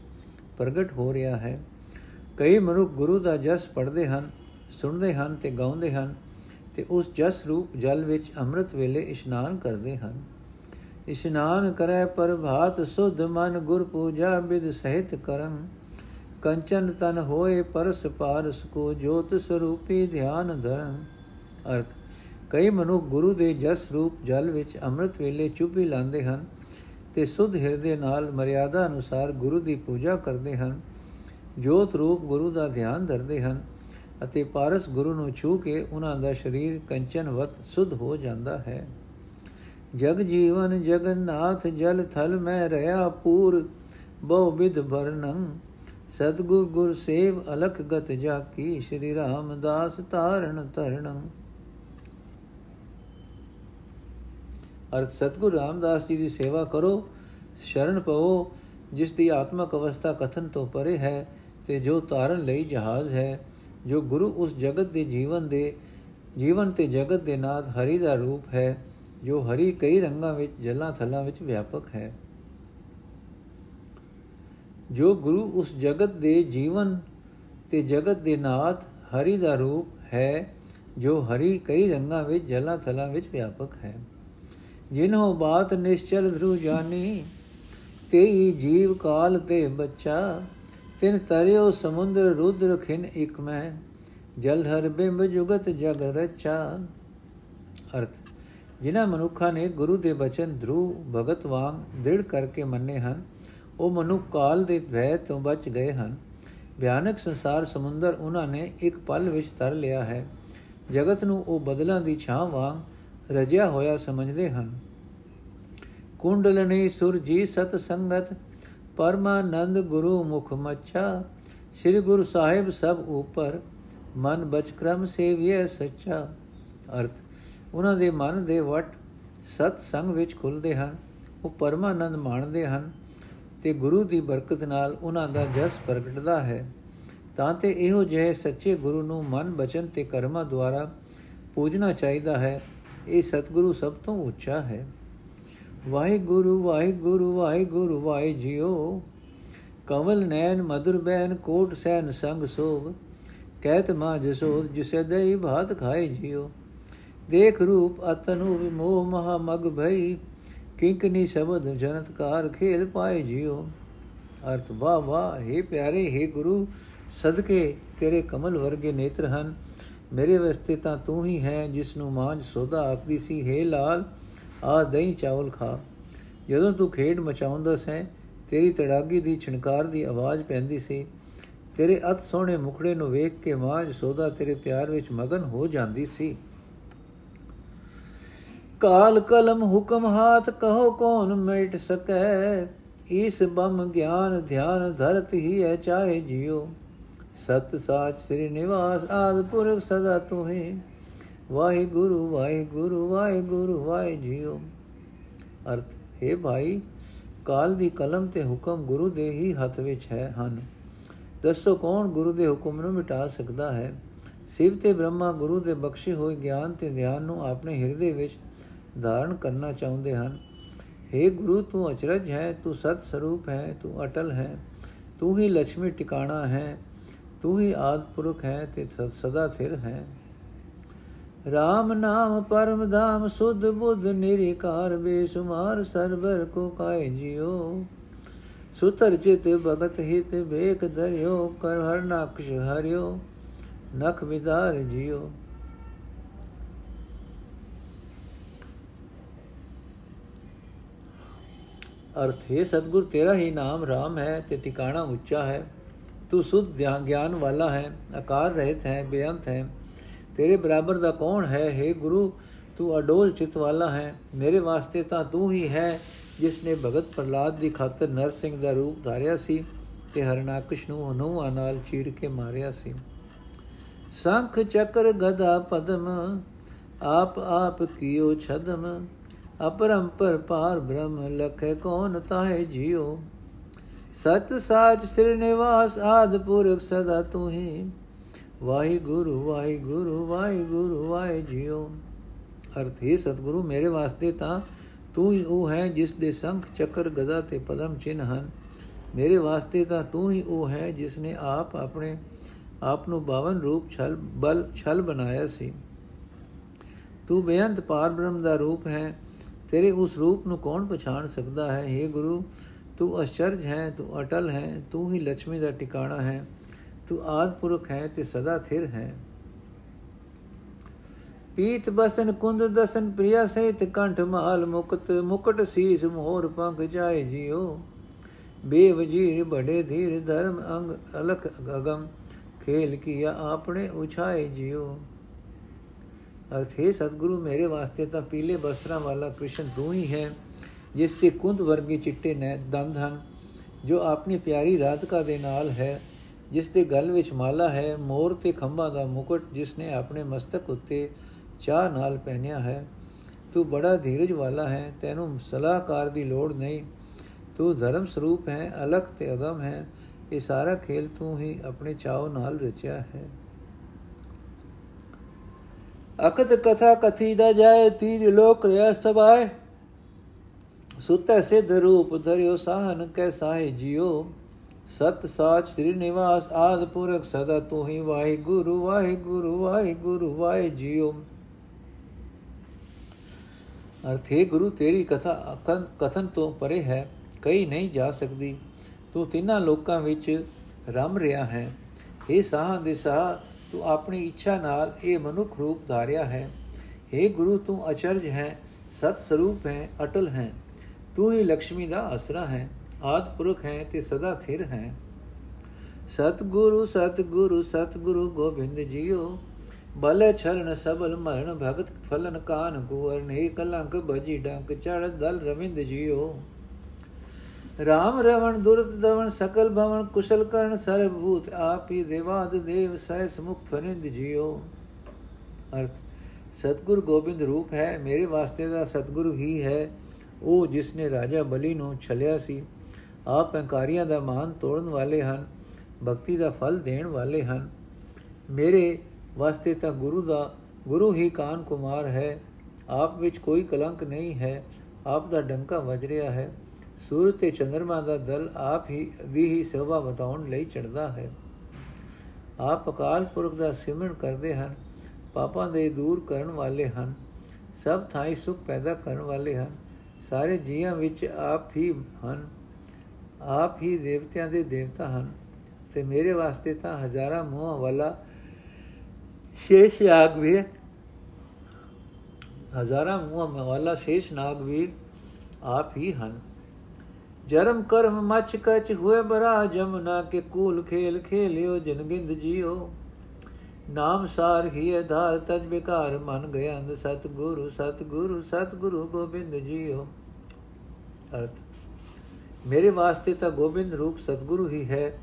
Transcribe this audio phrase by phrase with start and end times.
[0.59, 1.59] ਪ੍ਰਗਟ ਹੋ ਰਿਹਾ ਹੈ।
[2.37, 4.31] ਕਈ ਮਨੁੱਖ ਗੁਰੂ ਦਾ ਜਸ ਪੜ੍ਹਦੇ ਹਨ,
[4.71, 6.15] ਸੁਣਦੇ ਹਨ ਤੇ ਗਾਉਂਦੇ ਹਨ
[6.75, 10.21] ਤੇ ਉਸ ਜਸ ਰੂਪ ਜਲ ਵਿੱਚ ਅੰਮ੍ਰਿਤ ਵੇਲੇ ਇਸ਼ਨਾਨ ਕਰਦੇ ਹਨ।
[11.09, 15.57] ਇਸ਼ਨਾਨ ਕਰੈ ਪ੍ਰਭਾਤ ਸੁਧ ਮਨ ਗੁਰ ਪੂਜਾ ਬਿਦ ਸਹਿਤ ਕਰਮ,
[16.43, 20.97] ਕੰਚਨ ਤਨ ਹੋਏ ਪਰਸ ਪਾਰਸ ਕੋ ਜੋਤ ਸਰੂਪੀ ਧਿਆਨ ਧਰਮ।
[21.71, 21.95] ਅਰਥ,
[22.51, 26.45] ਕਈ ਮਨੁ ਗੁਰੂ ਦੇ ਜਸ ਰੂਪ ਜਲ ਵਿੱਚ ਅੰਮ੍ਰਿਤ ਵੇਲੇ ਚੁੱਪੀ ਲਾਉਂਦੇ ਹਨ
[27.15, 30.81] ਤੇ ਸੁਧ ਹਿਰਦੇ ਨਾਲ ਮਰਿਆਦਾ ਅਨੁਸਾਰ ਗੁਰੂ ਦੀ ਪੂਜਾ ਕਰਦੇ ਹਨ।
[31.59, 33.63] ਜੋਤ ਰੂਪ ਗੁਰੂ ਦਾ ਧਿਆਨ ਧਰਦੇ ਹਨ
[34.25, 38.87] ਅਤੇ ਪਾਰਸ ਗੁਰੂ ਨੂੰ ਛੂ ਕੇ ਉਹਨਾਂ ਦਾ ਸਰੀਰ ਕੰਚਨਵਤ ਸੁਧ ਹੋ ਜਾਂਦਾ ਹੈ।
[39.97, 43.69] ਜਗ ਜੀਵਨ ਜਗਨਨਾਥ ਜਲ ਥਲ ਮੈਂ ਰਹਾ ਪੂਰ,
[44.23, 45.47] ਬਹੁ ਵਿਦ ਵਰਨੰ
[46.09, 51.21] ਸਤਗੁਰ ਗੁਰ ਸੇਵ ਅਲਖ ਗਤ ਜਾ ਕੀ ਸ਼੍ਰੀ ਰਾਮਦਾਸ ਤਾਰਨ ਤਰਣੰ
[54.99, 57.09] ਅਰਥ, ਸਤਗੁਰ ਰਾਮਦਾਸ ਜੀ ਦੀ ਸੇਵਾ ਕਰੋ,
[57.61, 58.53] ਸ਼ਰਨ ਪਵੋ,
[58.93, 61.27] ਜਿਸ ਦੀ ਆਤਮਕ ਅਵਸਥਾ ਕਥਨ ਤੋਂ ਪਰੇ ਹੈ
[61.67, 63.41] ਤੇ ਜੋ ਤਾਰਨ ਲਈ ਜਹਾਜ਼ ਹੈ,
[63.87, 65.75] ਜੋ ਗੁਰੂ ਉਸ ਜਗਤ ਦੇ ਜੀਵਨ ਦੇ,
[66.39, 68.85] ਜੀਵਨ ਤੇ ਜਗਤ ਦੇ ਨਾਥ ਹਰੀ ਦਾ ਰੂਪ ਹੈ,
[69.25, 72.13] ਜੋ ਹਰੀ ਕਈ ਰੰਗਾਂ ਵਿੱਚ, ਜਲਾਂ ਥਲਾਂ ਵਿੱਚ ਵਿਆਪਕ ਹੈ।
[74.93, 76.99] ਜੋ ਗੁਰੂ ਉਸ ਜਗਤ ਦੇ ਜੀਵਨ
[77.71, 80.55] ਤੇ ਜਗਤ ਦੇ ਨਾਥ ਹਰੀ ਦਾ ਰੂਪ ਹੈ,
[80.99, 83.99] ਜੋ ਹਰੀ ਕਈ ਰੰਗਾਂ ਵਿੱਚ, ਜਲਾਂ ਥਲਾਂ ਵਿੱਚ ਵਿਆਪਕ ਹੈ।
[84.93, 87.25] ਜਿਨੋ ਬਾਤ ਨਿਸ਼ਚਲ ਧਰੂ ਜਾਨੀ,
[88.11, 90.43] ਤੇਈ ਜੀਵ ਕਾਲ ਤੇ ਬੱਚਾ
[91.01, 93.73] ਤਿਨ ਤਰਿਓ ਸਮੁੰਦਰ ਰੁਦਰ ਖਿਨ ਇਕ ਮੈਂ,
[94.41, 96.79] ਜਲ ਹਰ ਬਿੰਬ ਜੁਗਤ ਜਗ ਰਚਾ।
[97.99, 98.17] ਅਰਥ,
[98.83, 103.23] ਜਿਨ੍ਹਾਂ ਮਨੁੱਖਾਂ ਨੇ ਗੁਰੂ ਦੇ ਬਚਨ ਧਰੂ ਭਗਤ ਵਾਂਗ ਦ੍ਰਿੜ ਕਰਕੇ ਮੰਨੇ ਹਨ,
[103.81, 106.17] ਉਹ ਮਨੁੱਖ ਕਾਲ ਦੇ ਭੈ ਤੋਂ ਬਚ ਗਏ ਹਨ।
[106.81, 110.27] ਭਿਆਨਕ ਸੰਸਾਰ ਸਮੁੰਦਰ ਉਹਨਾਂ ਨੇ ਇੱਕ ਪਲ ਵਿੱਚ ਤਰ ਲਿਆ ਹੈ।
[110.93, 112.79] ਜਗਤ ਨੂੰ ਉਹ ਬਦਲਾਂ ਦੀ ਛਾਂ ਵਾਂਗ
[113.33, 114.79] ਰਜਿਆ ਹੋਇਆ ਸਮਝਦੇ ਹਨ।
[116.19, 118.35] ਕੁੰਡਲਨੀ ਸੁਰਜੀ ਸਤ ਸੰਗਤ
[118.97, 121.25] ਪਰਮਾਨੰਦ ਗੁਰੂ ਮੁਖ ਮੱਛਾ,
[121.75, 123.61] ਸ੍ਰੀ ਗੁਰੂ ਸਾਹਿਬ ਸਭ ਉਪਰ
[124.17, 126.21] ਮਨ ਬਚਕਰਮ ਸੇਵੀਏ ਸੱਚਾ।
[127.01, 127.11] ਅਰਥ,
[127.75, 128.95] ਉਹਨਾਂ ਦੇ ਮਨ ਦੇ ਵਟ
[129.45, 130.97] ਸਤ ਸੰਗ ਵਿੱਚ ਖੁੱਲਦੇ ਹਨ,
[131.45, 132.91] ਉਹ ਪਰਮਾਨੰਦ ਮਾਣਦੇ ਹਨ
[133.63, 136.67] ਤੇ ਗੁਰੂ ਦੀ ਬਰਕਤ ਨਾਲ ਉਹਨਾਂ ਦਾ ਜਸ ਪ੍ਰਗਟਦਾ ਹੈ।
[137.37, 140.91] ਤਾਂ ਤੇ ਇਹੋ ਜਿਹੇ ਸੱਚੇ ਗੁਰੂ ਨੂੰ ਮਨ ਬਚਨ ਤੇ ਕਰਮਾਂ ਦੁਆਰਾ
[141.55, 142.61] ਪੂਜਣਾ ਚਾਹੀਦਾ ਹੈ,
[143.09, 144.87] ਇਹ ਸਤਿਗੁਰੂ ਸਭ ਤੋਂ ਉੱਚਾ ਹੈ।
[145.89, 149.01] ਵਾਹਿਗੁਰੂ ਵਾਹਿਗੁਰੂ ਵਾਹਿਗੁਰੂ ਵਾਹਿ ਜਿਉ
[149.87, 152.93] ਕਮਲ ਨੈਣ, ਮਧੁਰ ਬੈਨ ਕੋਟ ਸੈਨ ਸੰਗ ਸੋਗ
[153.63, 156.49] ਕਹਿਤ ਮਾ ਜਸੋਦ ਜਿਸੇ ਦਈ ਭਾਤ ਖਾਏ ਜਿਉ
[157.31, 160.17] ਦੇਖ ਰੂਪ ਅਤਨੂ ਵਿਮੋਹ ਮਹਾ ਮਗ ਭਈ।
[160.79, 163.65] ਕਿੰਕਨੀ ਸ਼ਬਦ ਜਨਤਕਾਰ ਖੇਲ ਪਾਏ ਜਿਉ
[164.55, 166.67] ਅਰਥ ਵਾ ਵਾ हे ਪਿਆਰੇ हे ਗੁਰੂ,
[167.11, 169.55] ਸਦਕੇ ਤੇਰੇ ਕਮਲ ਵਰਗੇ ਨੇਤਰ ਹਨ।
[170.13, 174.05] ਮੇਰੇ ਵਸਤੇ ਤਾਂ ਤੂੰ ਹੀ ਹੈ ਜਿਸ ਨੂੰ ਮਾਂਝ ਸੋਦਾ ਆਖਦੀ ਸੀ हे ਲਾਲ।
[174.65, 175.79] ਆ ਦਹੀਂ ਚਾਵਲ ਖਾ।
[176.49, 178.05] ਜਦੋਂ ਤੂੰ ਖੇਡ ਮਚਾਉਂਦਾ ਸੈਂ
[178.51, 181.07] ਤੇਰੀ ਤੜਾਗੀ ਦੀ ਛਣਕਾਰ ਦੀ ਆਵਾਜ਼ ਪੈਂਦੀ ਸੀ।
[181.77, 186.07] ਤੇਰੇ ਅਤ ਸੋਹਣੇ ਮੁਖੜੇ ਨੂੰ ਵੇਖ ਕੇ ਮਾਂਜ ਸੋਦਾ ਤੇਰੇ ਪਿਆਰ ਵਿੱਚ ਮਗਨ ਹੋ ਜਾਂਦੀ
[186.07, 186.37] ਸੀ।
[188.81, 192.67] ਕਾਲ ਕਲਮ ਹੁਕਮ ਹਾਥ ਕਹੋ ਕੌਣ ਮਿਟ ਸਕੈ?
[193.09, 196.69] ਇਸ ਬਮ ਗਿਆਨ ਧਿਆਨ ਧਰਤ ਹੀ ਹੈ ਚਾਹੇ ਜਿਉ
[197.35, 200.77] ਸਤ ਸਾਚ ਸ੍ਰੀ ਨਿਵਾਸ ਆਦ ਪੁਰਖ ਸਦਾ ਤੁਹੇ।
[201.53, 204.61] ਵਾਹਿਗੁਰੂ ਵਾਹਿਗੁਰੂ ਵਾਹਿਗੁਰੂ ਵਾਹਿ ਜੀਓ
[205.73, 206.81] ਅਰਥ, ਹੈ ਭਾਈ,
[207.45, 210.61] ਕਾਲ ਦੀ ਕਲਮ ਤੇ ਹੁਕਮ ਗੁਰੂ ਦੇ ਹੀ ਹੱਥ ਵਿੱਚ ਹੈ, ਹਨ।
[211.43, 213.93] ਦੱਸੋ ਕੌਣ ਗੁਰੂ ਦੇ ਹੁਕਮ ਨੂੰ ਮਿਟਾ ਸਕਦਾ ਹੈ?
[214.47, 218.33] ਸਿਵ ਤੇ ਬ੍ਰਹਮਾ ਗੁਰੂ ਦੇ ਬਖਸ਼ੇ ਹੋਏ ਗਿਆਨ ਤੇ ਧਿਆਨ ਨੂੰ ਆਪਣੇ ਹਿਰਦੇ ਵਿੱਚ
[219.03, 220.39] ਧਾਰਨ ਕਰਨਾ ਚਾਹੁੰਦੇ ਹਨ।
[221.15, 224.57] हे ਗੁਰੂ, ਤੂੰ ਅਚਰਜ ਹੈ, ਤੂੰ ਸਤ ਸਰੂਪ ਹੈ, ਤੂੰ ਅਟਲ ਹੈ,
[225.21, 226.79] ਤੂੰ ਹੀ ਲక్ష్ਮੀ ਟਿਕਾਣਾ ਹੈ,
[227.43, 230.07] ਤੂੰ ਹੀ ਆਦਿ ਪੁਰਖ ਹੈ ਤੇ ਸਦਾ ਥਿਰ ਹੈ।
[231.47, 237.85] RAM ਨਾਮ ਪਰਮ ਧਾਮ ਸੁਧ ਬੁੱਧ ਨਿਰਕਾਰ ਬੇਸੁਮਾਰ ਸਰਬਰ ਕੋ ਕਾਇ ਜਿਉ
[238.75, 243.19] ਸੁਤਰ ਚਿਤ ਭਗਤ ਹਿਤ ਵੇਖ ਦਰਿਓ ਕਰ ਹਰ ਨਕਸ਼ ਹਰਿਓ
[243.97, 245.29] ਨਖ ਵਿਦਾਰ ਜਿਉ
[252.17, 255.67] ਅਰਥ ਹੈ ਸਤਗੁਰ ਤੇਰਾ ਹੀ ਨਾਮ RAM ਹੈ ਤੇ ਟਿਕਾਣਾ ਉੱਚਾ ਹੈ
[256.31, 259.67] ਤੂੰ ਸੁਧ ਗਿਆਨ ਵਾਲਾ ਹੈ ਆਕਾਰ ਰਹਿਤ ਹੈ ਬੇਅੰਤ ਹੈ
[260.37, 261.83] ਤੇਰੇ ਬਰਾਬਰ ਦਾ ਕੌਣ ਹੈ?
[261.83, 262.33] हे ਗੁਰੂ,
[262.79, 266.01] ਤੂੰ ਅਡੋਲ ਚਿਤ ਵਾਲਾ ਹੈ। ਮੇਰੇ ਵਾਸਤੇ ਤਾਂ ਤੂੰ ਹੀ ਹੈ
[266.41, 269.65] ਜਿਸ ਨੇ ਭਗਤ ਪ੍ਰਲਾਦ ਦੀ ਖਾਤਰ ਨਰ ਸਿੰਘ ਦਾ ਰੂਪ ਧਾਰਿਆ ਸੀ
[270.15, 272.95] ਤੇ ਹਰਨਾਕਸ਼ ਨੂੰ ਹਨੂਆਂ ਨਾਲ ਚੀੜ ਕੇ ਮਾਰਿਆ ਸੀ।
[274.09, 276.09] ਸੰਖ ਚੱਕਰ ਗਦਾ ਪਦਮ,
[277.03, 279.07] ਆਪ ਆਪ ਕੀਓ ਛਦਮ।
[279.67, 283.19] ਅਪਰੰਪਰ ਪਾਰ ਬ੍ਰਹਮ, ਲਖੇ ਕੌਣ ਤਾਹੇ ਜਿਉ
[284.13, 287.91] ਸਤ ਸਾਚ ਸਿਰ ਨਿਵਾਸ, ਆਦ ਪੁਰਖ ਸਦਾ ਤੂੰ ਹੀ।
[288.63, 291.91] ਵਾਹਿਗੁਰੂ ਵਾਹਿਗੁਰੂ ਵਾਹਿਗੁਰੂ ਵਾਹਿ ਜਿਉ
[292.81, 294.61] ਅਰਥ ਹੈ ਸਤਿਗੁਰੂ, ਮੇਰੇ ਵਾਸਤੇ ਤਾਂ
[295.15, 298.51] ਤੂੰ ਹੀ ਉਹ ਹੈ ਜਿਸ ਦੇ ਸੰਖ, ਚੱਕਰ ਗਦਾ ਤੇ ਪਦਮ ਚਿੰਨ ਹਨ।
[299.17, 302.17] ਮੇਰੇ ਵਾਸਤੇ ਤਾਂ ਤੂੰ ਹੀ ਉਹ ਹੈ ਜਿਸ ਨੇ ਆਪ ਆਪਣੇ
[302.83, 305.73] ਆਪ ਨੂੰ ਬਾਵਨ ਰੂਪ ਛਲ, ਬਲ, ਛਲ ਬਣਾਇਆ ਸੀ।
[307.29, 309.19] ਤੂੰ ਬੇਅੰਤ ਪਾਰ ਬ੍ਰਹਮ ਦਾ ਰੂਪ ਹੈ।
[309.71, 311.85] ਤੇਰੇ ਉਸ ਰੂਪ ਨੂੰ ਕੌਣ ਪਛਾਣ ਸਕਦਾ ਹੈ?
[311.85, 312.45] हे ਗੁਰੂ,
[312.99, 316.47] ਤੂੰ ਅਚਰਜ ਹੈ, ਤੂੰ ਅਟਲ ਹੈ, ਤੂੰ ਹੀ ਲక్ష్ਮੀ ਦਾ ਟਿਕਾਣਾ ਹੈ।
[317.09, 319.13] ਤੂੰ ਆਦ ਪੁਰਖ ਹੈ ਤੇ ਸਦਾ ਥਿਰ ਹੈ
[321.57, 327.79] ਪੀਤ ਬਸਨ ਕੁੰਦ ਦਸਨ ਪ੍ਰਿਆ ਸਹਿਤ ਕੰਠ ਮਾਲ ਮੁਕਤ ਮੁਕਟ ਸੀਸ ਮੋਰ ਪੰਖ ਜਾਏ ਜਿਉ
[328.65, 330.91] ਬੇਵਜੀਰ ਬੜੇ ਧੀਰ ਧਰਮ ਅੰਗ
[331.21, 332.07] ਅਲਖ ਅਗਮ
[332.61, 334.97] ਖੇਲ ਕੀਆ ਆਪਣੇ ਉਛਾਏ ਜਿਉ
[336.53, 340.31] ਅਰਥ ਹੈ ਸਤਿਗੁਰੂ ਮੇਰੇ ਵਾਸਤੇ ਤਾਂ ਪੀਲੇ ਬਸਤਰਾਂ ਵਾਲਾ ਕ੍ਰਿਸ਼ਨ ਤੂੰ ਹੀ ਹੈ
[340.97, 343.21] ਜਿਸ ਤੇ ਕੁੰਦ ਵਰਗੇ ਚਿੱਟੇ ਨੇ ਦੰਦ ਹਨ
[343.85, 345.99] ਜੋ ਆਪਣੀ ਪਿਆਰੀ ਰਾਧਿਕਾ ਦੇ ਨਾਲ ਹੈ
[346.51, 350.71] ਜਿਸ ਦੇ ਗਲ ਵਿੱਚ ਮਾਲਾ ਹੈ, ਮੋਰ ਤੇ ਖੰਭਾ ਦਾ ਮੁਕਟ ਜਿਸ ਨੇ ਆਪਣੇ ਮਸਤਕ
[350.71, 351.11] ਉੱਤੇ
[351.61, 352.87] ਚਾਹ ਨਾਲ ਪਹਿਨਿਆ ਹੈ।
[353.55, 356.83] ਤੂੰ ਬੜਾ ਧੀਰਜ ਵਾਲਾ ਹੈ, ਤੈਨੂੰ ਸਲਾਹਕਾਰ ਦੀ ਲੋੜ ਨਹੀਂ।
[357.57, 359.87] ਤੂੰ ਧਰਮ ਸਰੂਪ ਹੈ, ਅਲਖ ਤੇ ਅਗਮ ਹੈ।
[360.33, 363.29] ਇਹ ਸਾਰਾ ਖੇਲ ਤੂੰ ਹੀ ਆਪਣੇ ਚਾਉ ਨਾਲ ਰਚਿਆ ਹੈ।
[366.27, 369.49] ਅਕਤ ਕਥਾ ਕਥੀ ਨ ਜਾਏ ਤੀਰ ਲੋਕ ਰਿਆ ਸਬਾਏ
[370.99, 374.33] ਸੁਤੈ ਸਿਧ ਰੂਪ ਧਰਿਓ, ਸਾਹਨ ਕੈ ਸਾਹੇ ਜਿਉ
[374.87, 381.13] ਸਤ ਸਾਚ ਸ੍ਰੀ ਨਿਵਾਸ ਆਦ ਪੁਰਖ ਸਦਾ ਤੂੰ ਹੀ ਵਾਹਿਗੁਰੂ ਵਾਹਿਗੁਰੂ ਵਾਹਿਗੁਰੂ ਵਾਹਿ ਜੀਓ
[384.13, 385.59] ਅਰਥੇ ਗੁਰੂ ਤੇਰੀ ਕਥਾ
[385.99, 387.09] ਕਥਨ ਤੋਂ ਪਰੇ ਹੈ
[387.43, 388.57] ਕਈ ਨਹੀਂ ਜਾ ਸਕਦੀ।
[389.15, 390.47] ਤੂੰ ਤਿੰਨਾਂ ਲੋਕਾਂ ਵਿੱਚ
[390.89, 391.73] ਰਮ ਰਿਹਾ ਹੈ।
[392.31, 393.35] हे ਸਾਹਾਂ ਦੇ ਸਾਹ,
[393.73, 396.51] ਤੂੰ ਆਪਣੀ ਇੱਛਾ ਨਾਲ ਇਹ ਮਨੁੱਖ ਰੂਪ ਧਾਰਿਆ ਹੈ।
[397.15, 398.59] हे ਗੁਰੂ, ਤੂੰ ਅਚਰਜ ਹੈ
[398.91, 400.53] ਸਤ ਸਰੂਪ ਹੈ, ਅਟਲ ਹੈ।
[401.17, 402.69] ਤੂੰ ਹੀ ਲక్ష్ਮੀ ਦਾ ਆਸਰਾ ਹੈ।
[403.03, 404.95] ਆਦ ਪੁਰਖ ਹੈ ਤੇ ਸਦਾ ਥਿਰ ਹੈ।
[406.09, 409.39] ਸਤ ਗੁਰੂ ਸਤ ਗੁਰੂ ਸਤ ਗੁਰੂ ਗੋਬਿੰਦ ਜੀਓ।
[409.97, 415.81] ਬਲੇ ਛਲਨ ਸਬਲ ਮਰਨ ਭਗਤ ਫਲਨ ਕਾਨ ਕੁਵਰ। ਨੇ ਕਲੰਕ ਭਜੀ ਡੰਕ ਚੜ ਦਲ ਰਵਿੰਦ
[415.81, 416.43] ਜਿਓ।
[417.87, 423.29] ਰਾਮ ਰਵਣ ਦੁਰਤ ਦਵਨ ਸਕਲ ਭਵਨ ਕੁਸ਼ਲ ਕਰਨ ਸਰਬ ਭੂਤ ਆਪ ਹੀ ਦੇਵਾਦ ਦੇਵ ਸਹਿ
[423.41, 424.63] ਮੁਖ ਫਰਿੰਦ ਜਿਓ।
[425.81, 425.97] ਅਰਥ,
[426.53, 429.91] ਸਤਗੁਰ ਗੋਬਿੰਦ ਰੂਪ ਹੈ, ਮੇਰੇ ਵਾਸਤੇ ਦਾ ਸਤਗੁਰੂ ਹੀ ਹੈ।
[430.43, 432.63] ਉਹ ਜਿਸ ਨੇ ਰਾਜਾ ਬਲੀ ਨੂੰ ਛਲਿਆ ਸੀ।
[433.27, 435.47] ਆਪ ਹੰਕਾਰੀਆਂ ਦਾ ਮਾਨ ਤੋੜਨ ਵਾਲੇ ਹਨ,
[436.05, 437.71] ਭਗਤੀ ਦਾ ਫਲ ਦੇਣ ਵਾਲੇ ਹਨ।
[438.51, 438.99] ਮੇਰੇ
[439.39, 440.55] ਵਾਸਤੇ ਤਾਂ ਗੁਰੂ ਦਾ,
[440.89, 442.41] ਗੁਰੂ ਹੀ ਕਾਨ ਕੁਮਾਰ ਹੈ।
[442.89, 444.65] ਆਪ ਵਿੱਚ ਕੋਈ ਕਲੰਕ ਨਹੀਂ ਹੈ।
[445.07, 446.53] ਆਪ ਦਾ ਡੰਕਾ ਵਜ ਰਿਹਾ ਹੈ।
[447.09, 451.31] ਸੂਰਜ ਤੇ ਚੰ드ਰਮਾ ਦਾ ਦਲ ਆਪ ਹੀ, ਦੀ ਹੀ ਸੋਭਾ ਬਤਾਉਣ ਲਈ ਚੜਦਾ ਹੈ।
[452.61, 454.75] ਆਪ ਅਕਾਲ ਪੁਰਖ ਦਾ ਸਿਮਰਨ ਕਰਦੇ ਹਨ।
[455.35, 457.15] ਪਾਪਾਂ ਦੇ ਦੂਰ ਕਰਨ ਵਾਲੇ ਹਨ।
[457.75, 459.77] ਸਭ ਥਾਈ ਸੁਖ ਪੈਦਾ ਕਰਨ ਵਾਲੇ ਹਨ।
[460.31, 462.56] ਸਾਰੇ ਜੀਵਾਂ ਵਿੱਚ ਆਪ ਹੀ ਹਨ।
[463.43, 465.33] ਆਪ ਹੀ ਦੇਵਤਿਆਂ ਦੇ ਦੇਵਤਾ ਹਨ
[465.95, 468.25] ਤੇ ਮੇਰੇ ਵਾਸਤੇ ਤਾਂ ਹਜ਼ਾਰਾਂ ਮੋਹ ਵਾਲਾ
[469.57, 470.59] ਸ਼ੇਸ਼ ਯਾਗ ਵੀ
[472.81, 474.93] ਹਜ਼ਾਰਾਂ ਮੋਹ ਵਾਲਾ ਸ਼ੇਸ਼ ਨਾਗ ਵੀ
[475.63, 476.41] ਆਪ ਹੀ ਹਨ।
[477.47, 482.91] ਜਰਮ ਕਰਮ ਮਚ ਕਚ ਹੋਏ ਬਰਾ ਜਮਨਾ ਕੇ ਕੂਲ ਖੇਲ ਖੇਲਿਓ ਜਨਗਿੰਦ ਜੀਓ।
[483.91, 489.09] ਨਾਮ ਸਾਰ ਹੀ ਆਧਾਰ, ਤਜ ਬਿਕਾਰ ਮਨ ਗਿਆ ਅੰਧ ਸਤ ਗੁਰੂ ਸਤ ਗੁਰੂ ਸਤ ਗੁਰੂ
[489.09, 490.07] ਗੋਬਿੰਦ ਜੀਓ।
[491.39, 491.57] ਅਰਥ।
[492.67, 495.19] ਮੇਰੇ ਵਾਸਤੇ ਤਾਂ ਗੋਬਿੰਦ ਰੂਪ ਸਤਗੁਰੂ ਹੀ ਹੈ,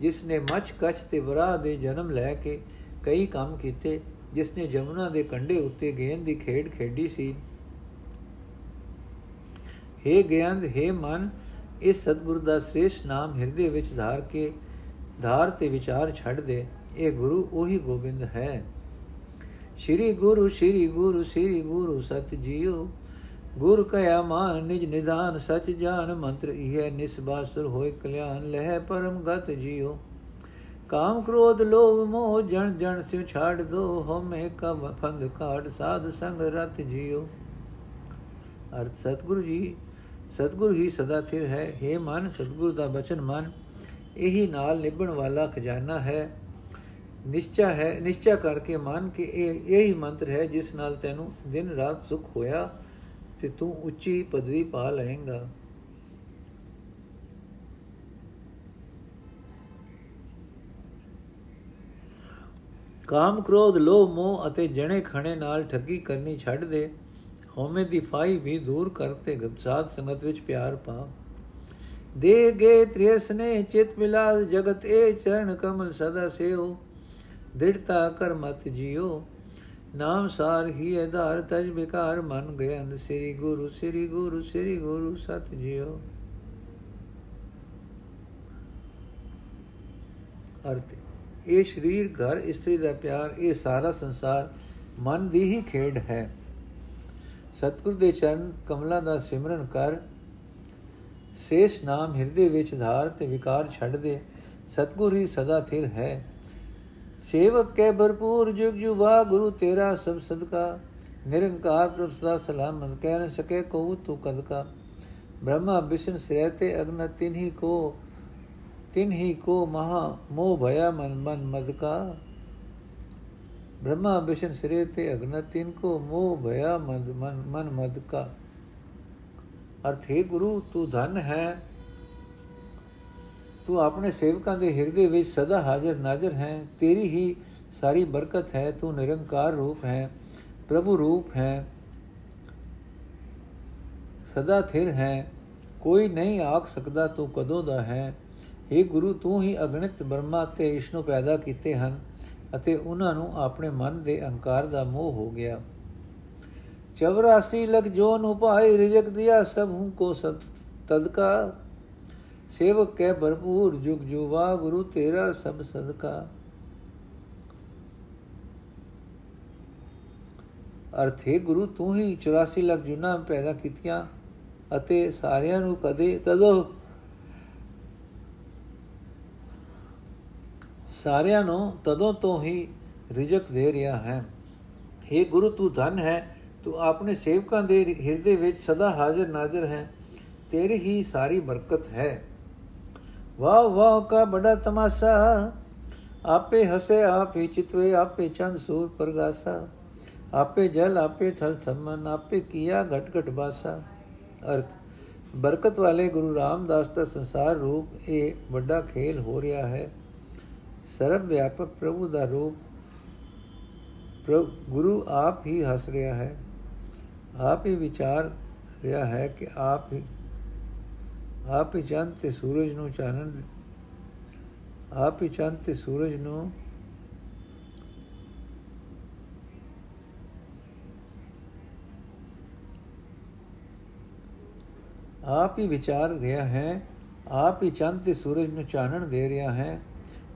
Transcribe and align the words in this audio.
ਜਿਸ 0.00 0.24
ਨੇ 0.24 0.38
ਮਚ 0.38 0.72
ਕਚ 0.80 0.98
ਤੇ 1.10 1.20
ਵਰਾ 1.20 1.56
ਦੇ 1.56 1.76
ਜਨਮ 1.76 2.10
ਲੈ 2.10 2.34
ਕੇ 2.34 2.60
ਕਈ 3.04 3.26
ਕੰਮ 3.26 3.56
ਕੀਤੇ, 3.56 4.00
ਜਿਸ 4.32 4.56
ਨੇ 4.56 4.66
ਜਮੁਨਾ 4.66 5.08
ਦੇ 5.08 5.22
ਕੰਢੇ 5.22 5.58
ਉੱਤੇ 5.58 5.92
ਗੇਂਦ 5.92 6.24
ਦੀ 6.24 6.34
ਖੇਡ 6.34 6.68
ਖੇਡੀ 6.68 7.08
ਸੀ। 7.08 7.34
हे 10.06 10.22
ਗਿਆਨ 10.28 10.62
हे 10.76 10.92
ਮਨ, 10.92 11.28
ਇਸ 11.82 12.02
ਸਤਿਗੁਰੂ 12.04 12.40
ਦਾ 12.40 12.58
ਸ੍ਰੇਸ਼ਟ 12.58 13.06
ਨਾਮ 13.06 13.34
ਹਿਰਦੇ 13.34 13.68
ਵਿੱਚ 13.68 13.92
ਧਾਰ 13.96 14.20
ਕੇ, 14.20 14.52
ਧਾਰ 15.22 15.50
ਤੇ 15.50 15.68
ਵਿਚਾਰ 15.68 16.12
ਛੱਡ 16.12 16.40
ਦੇ, 16.40 16.66
ਇਹ 16.96 17.12
ਗੁਰੂ 17.12 17.48
ਉਹੀ 17.52 17.78
ਗੋਬਿੰਦ 17.78 18.22
ਹੈ। 18.22 18.64
ਸ਼੍ਰੀ 19.76 20.12
ਗੁਰੂ 20.12 20.48
ਸ਼੍ਰੀ 20.48 20.86
ਗੁਰੂ 20.88 21.22
ਸ਼੍ਰੀ 21.22 21.60
ਗੁਰੂ 21.60 22.00
ਸਤ 22.00 22.34
ਜੀਓ। 22.34 22.88
ਗੁਰ 23.58 23.82
ਕਇਆ 23.82 24.22
ਮਾਨ 24.22 24.64
ਨਿਜ 24.64 24.84
ਨਿਦਾਨ 24.84 25.38
ਸਚ 25.38 25.70
ਜਾਨ 25.70 26.14
ਮੰਤਰ 26.14 26.48
ਇਹ 26.48 26.90
ਨਿਸਬਾਸੁਰ 26.92 27.66
ਹੋਇ 27.66 27.90
ਕਲਿਆਣ, 27.92 28.42
ਲਹਿ 28.42 28.78
ਪਰਮ 28.78 29.20
ਗਤ 29.22 29.50
ਜੀਓ 29.50 29.96
ਕਾਮ 30.88 31.20
ਕ੍ਰੋਧ 31.22 31.62
ਲੋਭ 31.62 32.06
ਮੋਹ, 32.08 32.40
ਜਣ 32.42 32.72
ਜਣ 32.72 33.02
ਸਿਉ 33.02 33.22
ਛਾੜ 33.22 33.62
ਦੋ 33.62 34.02
ਹਮੇ 34.02 34.50
ਕਬ 34.58 34.94
ਫੰਦ 34.96 35.28
ਕਾੜ 35.38 35.68
ਸਾਧ 35.68 36.10
ਸੰਗ 36.10 36.40
ਰਤ 36.40 36.80
ਜੀਓ 36.80 37.26
ਅਰਥ, 38.80 38.94
ਸਤਗੁਰੂ 38.94 39.42
ਜੀ, 39.42 39.76
ਸਤਗੁਰ 40.32 40.72
ਹੀ 40.72 40.90
ਸਦਾ 40.90 41.20
ਥਿਰ 41.20 41.46
ਹੈ। 41.46 41.66
हे 41.82 41.98
ਮਨ, 42.00 42.28
ਸਤਗੁਰ 42.30 42.72
ਦਾ 42.72 42.86
ਬਚਨ 42.86 43.20
ਮਨ, 43.20 43.50
ਇਹੀ 44.16 44.46
ਨਾਲ 44.46 44.80
ਨਿਭਣ 44.80 45.10
ਵਾਲਾ 45.10 45.46
ਖਜ਼ਾਨਾ 45.46 45.98
ਹੈ। 45.98 46.30
ਨਿਸ਼ਚਾ 47.26 47.68
ਹੈ, 47.70 47.98
ਨਿਸ਼ਚਾ 48.00 48.34
ਕਰਕੇ 48.36 48.76
ਮਨ 48.76 49.08
ਕਿ 49.08 49.22
ਇਹ, 49.22 49.60
ਇਹੀ 49.68 49.94
ਮੰਤਰ 49.94 50.30
ਹੈ, 50.30 50.44
ਜਿਸ 50.46 50.74
ਨਾਲ 50.74 50.96
ਤੈਨੂੰ 50.96 51.32
ਦਿਨ 51.46 51.68
ਰਾਤ 51.68 52.04
ਸੁਖ 52.04 52.24
ਹੋਇਆ 52.36 52.68
ਤੇ 53.44 53.48
ਤੂੰ 53.48 53.70
ਉੱਚੀ 53.82 54.22
ਪਦਵੀ 54.22 54.62
ਪਾ 54.64 54.90
ਲਏਗਾ। 54.90 55.48
ਕਾਮ 63.08 63.40
ਕ੍ਰੋਧ 63.42 63.76
ਲੋਭ, 63.76 64.10
ਮੋਹ 64.10 64.46
ਅਤੇ 64.46 64.66
ਜਣੇ 64.68 65.00
ਖਣੇ 65.00 65.34
ਨਾਲ 65.36 65.64
ਠੱਗੀ 65.64 65.98
ਕਰਨੀ 65.98 66.36
ਛੱਡ 66.36 66.64
ਦੇ। 66.64 66.88
ਹਉਮੈ 67.58 67.84
ਦੀ 67.84 68.00
ਫਾਈ 68.00 68.36
ਵੀ 68.36 68.58
ਦੂਰ 68.58 68.88
ਕਰਤੇ 68.88 69.34
ਗਬਸਾਦ 69.36 69.88
ਸੰਗਤ 69.88 70.24
ਵਿੱਚ 70.24 70.40
ਪਿਆਰ 70.40 70.76
ਪਾ। 70.76 71.06
ਦੇ 72.18 72.52
ਗੇ 72.52 72.84
ਤ੍ਰਿਯਸ 72.84 73.30
ਨੇ 73.32 73.62
ਚਿਤ 73.62 73.98
ਮਿਲਾ 73.98 74.42
ਜਗਤ 74.42 74.86
ਏ 74.86 75.12
ਚਰਨ 75.12 75.54
ਕਮਲ 75.54 75.92
ਸਦਾ 75.92 76.28
ਸੇਉ 76.28 76.74
ਦ੍ਰਿੜਤਾ 77.56 78.08
ਕਰ 78.10 78.34
ਮਤ 78.34 78.68
ਜਿਉ 78.68 79.22
ਨਾਮ 79.94 80.28
ਸਾਰ 80.28 80.66
ਹੀ 80.66 80.96
ਆਧਾਰ 80.96 81.40
ਤਜ 81.40 81.70
ਬਿਕਾਰ 81.70 82.22
ਮਨ 82.22 82.56
ਗਏ 82.56 82.78
ਅੰਧ 82.78 82.94
ਸ੍ਰੀ 82.94 83.34
ਗੁਰੂ 83.34 83.68
ਸ੍ਰੀ 83.68 84.08
ਗੁਰੂ 84.08 84.42
ਸ੍ਰੀ 84.42 84.76
ਗੁਰੂ 84.76 85.16
ਸਤ 85.16 85.54
ਜਿਉ। 85.54 86.00
ਅਰਥ, 90.70 90.82
ਇਹ 91.46 91.64
ਸਰੀਰ, 91.64 92.06
ਘਰ, 92.06 92.36
ਇਸਤਰੀ 92.36 92.76
ਦਾ 92.76 92.92
ਪਿਆਰ, 92.92 93.34
ਇਹ 93.38 93.54
ਸਾਰਾ 93.54 93.92
ਸੰਸਾਰ 93.92 94.52
ਮਨ 94.98 95.28
ਦੀ 95.28 95.56
ਹੀ 95.56 95.62
ਖੇਡ 95.62 95.98
ਹੈ। 95.98 96.34
ਸਤਿਗੁਰ 97.52 97.94
ਦੇ 97.94 98.12
ਚਰਨ 98.12 98.52
ਕਮਲਾਂ 98.68 99.02
ਦਾ 99.02 99.18
ਸਿਮਰਨ 99.18 99.66
ਕਰ। 99.66 99.96
ਸੇਸ 101.34 101.84
ਨਾਮ 101.84 102.14
ਹਿਰਦੇ 102.14 102.48
ਵਿੱਚ 102.48 102.74
ਧਾਰ 102.74 103.08
ਤੇ 103.08 103.26
ਵਿਕਾਰ 103.26 103.68
ਛੱਡ 103.70 103.96
ਦੇ। 103.96 104.20
ਸਤਿਗੁਰ 104.66 105.16
ਹੀ 105.16 105.26
ਸਦਾ 105.26 105.60
ਥਿਰ 105.60 105.84
ਹੈ। 105.84 106.26
सेवक 107.24 107.66
के 107.66 107.92
भरपूर, 107.92 108.52
जुग 108.52 108.74
जुबा 108.74 109.22
गुरु 109.22 109.50
तेरा 109.50 109.94
सब 109.94 110.18
सदका। 110.18 110.80
निरंकार 111.26 111.88
प्रभ 111.88 112.10
सदा 112.10 112.36
सलामत, 112.36 113.00
कह 113.02 113.18
न 113.18 113.28
सके 113.28 113.62
को 113.62 113.94
तो 113.94 113.94
तू 113.94 114.16
कद 114.16 114.44
का। 114.48 114.74
ब्रह्मा 115.44 115.78
विष्णु 115.78 116.18
श्रेते 116.18 116.72
अग्न, 116.72 117.06
तिन्ही 117.06 117.50
को 117.50 117.94
तिन्ही 118.94 119.34
को 119.34 119.66
महा 119.66 120.18
मोह 120.32 120.58
भया 120.58 120.90
मन 120.90 121.24
मन 121.26 121.46
मद 121.46 121.72
का। 121.72 122.18
ब्रह्मा 123.82 124.18
विष्णु 124.18 124.54
श्रेते 124.54 125.08
अग्न 125.08 125.40
तिन 125.40 125.70
को 125.70 125.98
मोह 125.98 126.36
भया 126.36 126.78
मन 126.78 127.00
मन 127.48 127.70
मद 127.74 127.98
का। 128.10 128.36
अर्थ, 129.84 130.06
हे 130.08 130.22
गुरु, 130.24 130.60
तू 130.60 130.86
धन 130.86 131.16
है 131.16 131.73
ਤੂੰ 133.66 133.80
ਆਪਣੇ 133.80 134.10
ਸੇਵਕਾਂ 134.10 134.58
ਦੇ 134.58 134.78
ਹਿਰਦੇ 134.78 135.06
ਵਿੱਚ 135.06 135.28
ਸਦਾ 135.28 135.62
ਹਾਜ਼ਰ 135.62 135.96
ਨਾਜ਼ਰ 135.96 136.32
ਹੈ। 136.32 136.66
ਤੇਰੀ 136.80 137.02
ਹੀ 137.02 137.36
ਸਾਰੀ 137.80 138.04
ਬਰਕਤ 138.04 138.54
ਹੈ। 138.54 138.70
ਤੂੰ 138.70 138.94
ਨਿਰੰਕਾਰ 138.94 139.52
ਰੂਪ 139.52 139.84
ਹੈ। 139.84 140.10
ਪ੍ਰਭੂ 140.68 140.98
ਰੂਪ 140.98 141.36
ਹੈ। 141.36 141.66
ਸਦਾ 144.34 144.60
ਥਿਰ 144.60 144.88
ਹੈ। 144.88 145.30
ਕੋਈ 145.80 146.08
ਨਹੀਂ 146.08 146.40
ਆਖ 146.40 146.66
ਸਕਦਾ 146.66 147.06
ਤੂੰ 147.06 147.30
ਕਦੋਂ 147.30 147.64
ਦਾ 147.64 147.80
ਹੈ। 147.80 148.14
हे 148.72 148.86
ਗੁਰੂ, 148.86 149.12
ਤੂੰ 149.12 149.42
ਹੀ 149.42 149.62
ਅਗਣਿਤ 149.64 150.02
ਬ੍ਰਹਮਾ 150.02 150.44
ਤੇ 150.44 150.70
ਵਿਸ਼ਨੂੰ 150.70 151.04
ਪੈਦਾ 151.04 151.36
ਕੀਤੇ 151.36 151.74
ਹਨ 151.74 152.00
ਅਤੇ 152.56 152.76
ਉਹਨਾਂ 152.76 153.14
ਨੂੰ 153.14 153.42
ਆਪਣੇ 153.42 153.70
ਮਨ 153.70 154.02
ਦੇ 154.02 154.22
ਅਹੰਕਾਰ 154.22 154.66
ਦਾ 154.66 154.84
ਮੋਹ 154.84 155.12
ਹੋ 155.12 155.30
ਗਿਆ। 155.30 155.60
84 156.96 157.66
ਲਖ 157.66 157.88
ਜੋਨ 157.88 158.24
ਉਪਾਈ 158.24 158.78
ਰਿਜਕ 158.78 159.08
ਦਿਆ 159.08 159.44
ਸਭ 159.44 159.68
ਹੂੰ 159.70 159.90
ਕੋ 159.90 160.12
ਸਤ 160.12 160.34
ਤਦਕਾ 160.88 161.56
ਸੇਵਕ 162.54 162.94
ਕੈ 162.96 163.12
ਭਰਪੂਰ, 163.12 163.76
ਜੁਗ 163.76 163.98
ਜੁਵਾ 163.98 164.56
ਗੁਰੂ 164.56 164.82
ਤੇਰਾ 164.82 165.32
ਸਭ 165.32 165.62
ਸਦਕਾ। 165.62 166.26
ਅਰਥ 171.02 171.28
ਹੈ 171.28 171.38
ਗੁਰੂ, 171.38 171.66
ਤੂੰ 171.66 171.96
ਹੀ 171.96 172.12
84 172.12 172.62
ਲੱਖ 172.62 172.80
ਜੁਨਾ 172.80 173.16
ਪੈਦਾ 173.16 173.52
ਕੀਤੀਆਂ 173.52 174.06
ਅਤੇ 174.76 175.10
ਸਾਰਿਆਂ 175.12 175.60
ਨੂੰ 175.60 175.76
ਕਦੇ 175.76 176.18
ਤਦੋਂ 176.18 176.64
ਸਾਰਿਆਂ 180.88 181.42
ਨੂੰ 181.44 181.72
ਤਦੋਂ 181.84 182.12
ਤੋਂ 182.14 182.42
ਹੀ 182.42 182.68
ਰਿਜਕ 183.12 183.50
ਦੇ 183.52 183.72
ਰਿਹਾ 183.72 183.96
ਹੈ। 183.96 184.24
हे 185.06 185.24
ਗੁਰੂ, 185.28 185.50
ਤੂੰ 185.50 185.72
ਧਨ 185.72 185.98
ਹੈ, 185.98 186.36
ਤੂੰ 186.64 186.74
ਆਪਣੇ 186.80 187.14
ਸੇਵਕਾਂ 187.14 187.62
ਦੇ 187.62 187.94
ਹਿਰਦੇ 188.00 188.36
ਵਿੱਚ 188.36 188.58
ਸਦਾ 188.58 188.90
ਹਾਜ਼ਰ 188.90 189.28
ਨਾਜ਼ਰ 189.28 189.64
ਹੈ, 189.64 189.90
ਤੇਰੀ 190.50 190.78
ਹੀ 190.78 191.02
ਸਾਰੀ 191.02 191.40
ਬਰਕਤ 191.40 191.88
ਹੈ। 191.88 192.22
ਵਾਹ 193.38 193.62
ਵਾਹ 193.62 194.00
ਕਾ 194.00 194.24
ਬੜਾ 194.24 194.54
ਤਮਾਸਾ। 194.54 195.52
ਆਪੇ 196.26 196.66
ਹਸੇ, 196.66 197.02
ਆਪੇ 197.02 197.46
ਚਿਤਵੇ, 197.46 197.94
ਆਪੇ 197.94 198.28
ਚੰਦ 198.28 198.56
ਸੂਰ 198.56 198.88
ਪ੍ਰਗਾਸਾ। 198.88 199.66
ਆਪੇ 200.34 200.68
ਜਲ, 200.68 200.98
ਆਪੇ 200.98 201.30
ਥਲ 201.30 201.54
ਥਮਨ, 201.54 202.06
ਆਪੇ 202.06 202.40
ਕੀਆ 202.40 202.82
ਘਟ 202.82 203.10
ਘਟ 203.18 203.30
ਬਾਸਾ। 203.30 203.82
ਅਰਥ, 204.54 204.72
ਬਰਕਤ 205.36 205.80
ਵਾਲੇ 205.80 206.08
ਗੁਰੂ 206.08 206.34
ਰਾਮਦਾਸ 206.34 206.88
ਦਾ 206.88 207.04
ਸੰਸਾਰ 207.04 207.56
ਰੂਪ 207.56 208.08
ਇਹ 208.08 208.32
ਵੱਡਾ 208.52 208.80
ਖੇਲ 208.80 209.18
ਹੋ 209.18 209.40
ਰਿਹਾ 209.40 209.66
ਹੈ। 209.66 209.90
ਸਰਬ 210.98 211.26
ਵਿਆਪਕ 211.26 211.68
ਪ੍ਰਭੂ 211.80 212.08
ਦਾ 212.08 212.24
ਰੂਪ 212.24 212.54
ਪ੍ਰਭ, 214.26 214.46
ਗੁਰੂ 214.70 215.04
ਆਪ 215.08 215.46
ਹੀ 215.46 215.64
ਹੱਸ 215.64 215.88
ਰਿਹਾ 215.88 216.14
ਹੈ। 216.14 216.36
ਆਪ 217.38 217.66
ਹੀ 217.66 217.74
ਵਿਚਾਰ 217.74 218.30
ਰਿਹਾ 218.82 219.04
ਹੈ 219.04 219.28
ਕਿ 219.28 219.46
ਆਪ 219.56 219.92
ਹੀ 219.92 220.02
ਆਪ 221.48 221.76
ਹੀ 221.76 221.82
ਚੰਦ 221.82 222.12
ਤੇ 222.12 222.30
ਸੂਰਜ 222.30 222.72
ਨੂੰ 222.72 222.90
ਚਾਨਣ 222.92 223.32
ਆਪ 224.92 225.22
ਹੀ 225.22 225.28
ਚੰਦ 225.28 225.56
ਤੇ 225.56 225.74
ਸੂਰਜ 225.74 226.14
ਨੂੰ 226.14 226.52
ਆਪ 235.24 235.58
ਹੀ 235.58 235.66
ਵਿਚਾਰ 235.68 236.10
ਰਿਹਾ 236.10 236.44
ਹੈ, 236.44 236.86
ਆਪ 237.28 237.62
ਹੀ 237.62 237.70
ਚੰਦ 237.70 238.02
ਤੇ 238.02 238.14
ਸੂਰਜ 238.14 238.50
ਨੂੰ 238.50 238.64
ਚਾਨਣ 238.64 239.06
ਦੇ 239.06 239.28
ਰਿਹਾ 239.28 239.52
ਹੈ। 239.52 239.80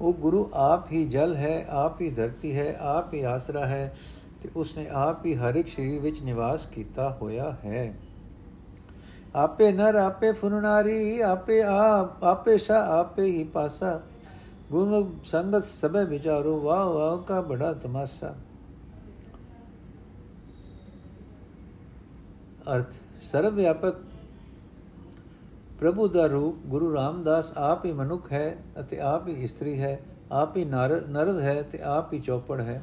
ਉਹ 0.01 0.13
ਗੁਰੂ 0.13 0.51
ਆਪ 0.55 0.93
ਹੀ 0.93 1.05
ਜਲ 1.05 1.37
ਹੈ, 1.37 1.67
ਆਪ 1.69 2.01
ਹੀ 2.01 2.11
ਧਰਤੀ 2.11 2.57
ਹੈ, 2.57 2.77
ਆਪ 2.81 3.15
ਹੀ 3.15 3.23
ਆਸਰਾ 3.23 3.67
ਹੈ 3.67 3.95
ਤੇ 4.43 4.49
ਉਸਨੇ 4.57 4.87
ਆਪ 4.91 5.27
ਹੀ 5.27 5.35
ਹਰ 5.35 5.55
ਇੱਕ 5.55 5.69
ਸਰੀਰ 5.69 6.01
ਵਿੱਚ 6.01 6.23
ਨਿਵਾਸ 6.23 6.67
ਕੀਤਾ 6.67 7.19
ਹੋਇਆ 7.23 7.57
ਹੈ। 7.65 7.95
ਆਪੇ 9.39 9.71
ਨਰ 9.73 9.95
ਆਪੇ 9.95 10.33
ਫੁਰਨਾਰੀ, 10.33 11.21
ਆਪੇ 11.21 11.63
ਆਪ, 11.63 12.25
ਆਪੇ 12.25 12.57
ਸਾ, 12.59 12.79
ਆਪੇ 12.99 13.25
ਹੀ 13.25 13.45
ਪਾਸਾ। 13.45 14.01
ਗੁਣ 14.71 15.13
ਸੰਗਤ 15.25 15.65
ਸਭੇ 15.65 16.05
ਵਿਚਾਰੋ, 16.05 16.59
ਵਾਹ 16.61 16.85
ਵਾਹ 16.87 17.17
ਕਾ 17.19 17.41
ਬੜਾ 17.41 17.73
ਤਮਾਸਾ। 17.75 18.35
ਅਰਥ 22.75 22.93
ਸਰਵ 23.21 23.55
ਵਿਆਪਕ 23.55 23.97
ਪ੍ਰਭੂ 25.81 26.09
ਦਾ 26.09 26.27
ਰੂਪ 26.27 26.67
ਗੁਰੂ 26.67 26.93
ਰਾਮਦਾਸ 26.95 27.53
ਆਪ 27.57 27.85
ਹੀ 27.85 27.93
ਮਨੁੱਖ 27.93 28.33
ਹੈ 28.33 28.57
ਅਤੇ 28.81 28.99
ਆਪ 29.01 29.29
ਹੀ 29.29 29.33
ਇਸਤਰੀ 29.45 29.81
ਹੈ, 29.81 30.01
ਆਪ 30.33 30.57
ਹੀ 30.57 30.65
ਨਰਦ 30.65 31.39
ਹੈ 31.41 31.63
ਤੇ 31.63 31.81
ਆਪ 31.83 32.13
ਹੀ 32.13 32.21
ਚੌਪੜ 32.21 32.61
ਹੈ। 32.61 32.83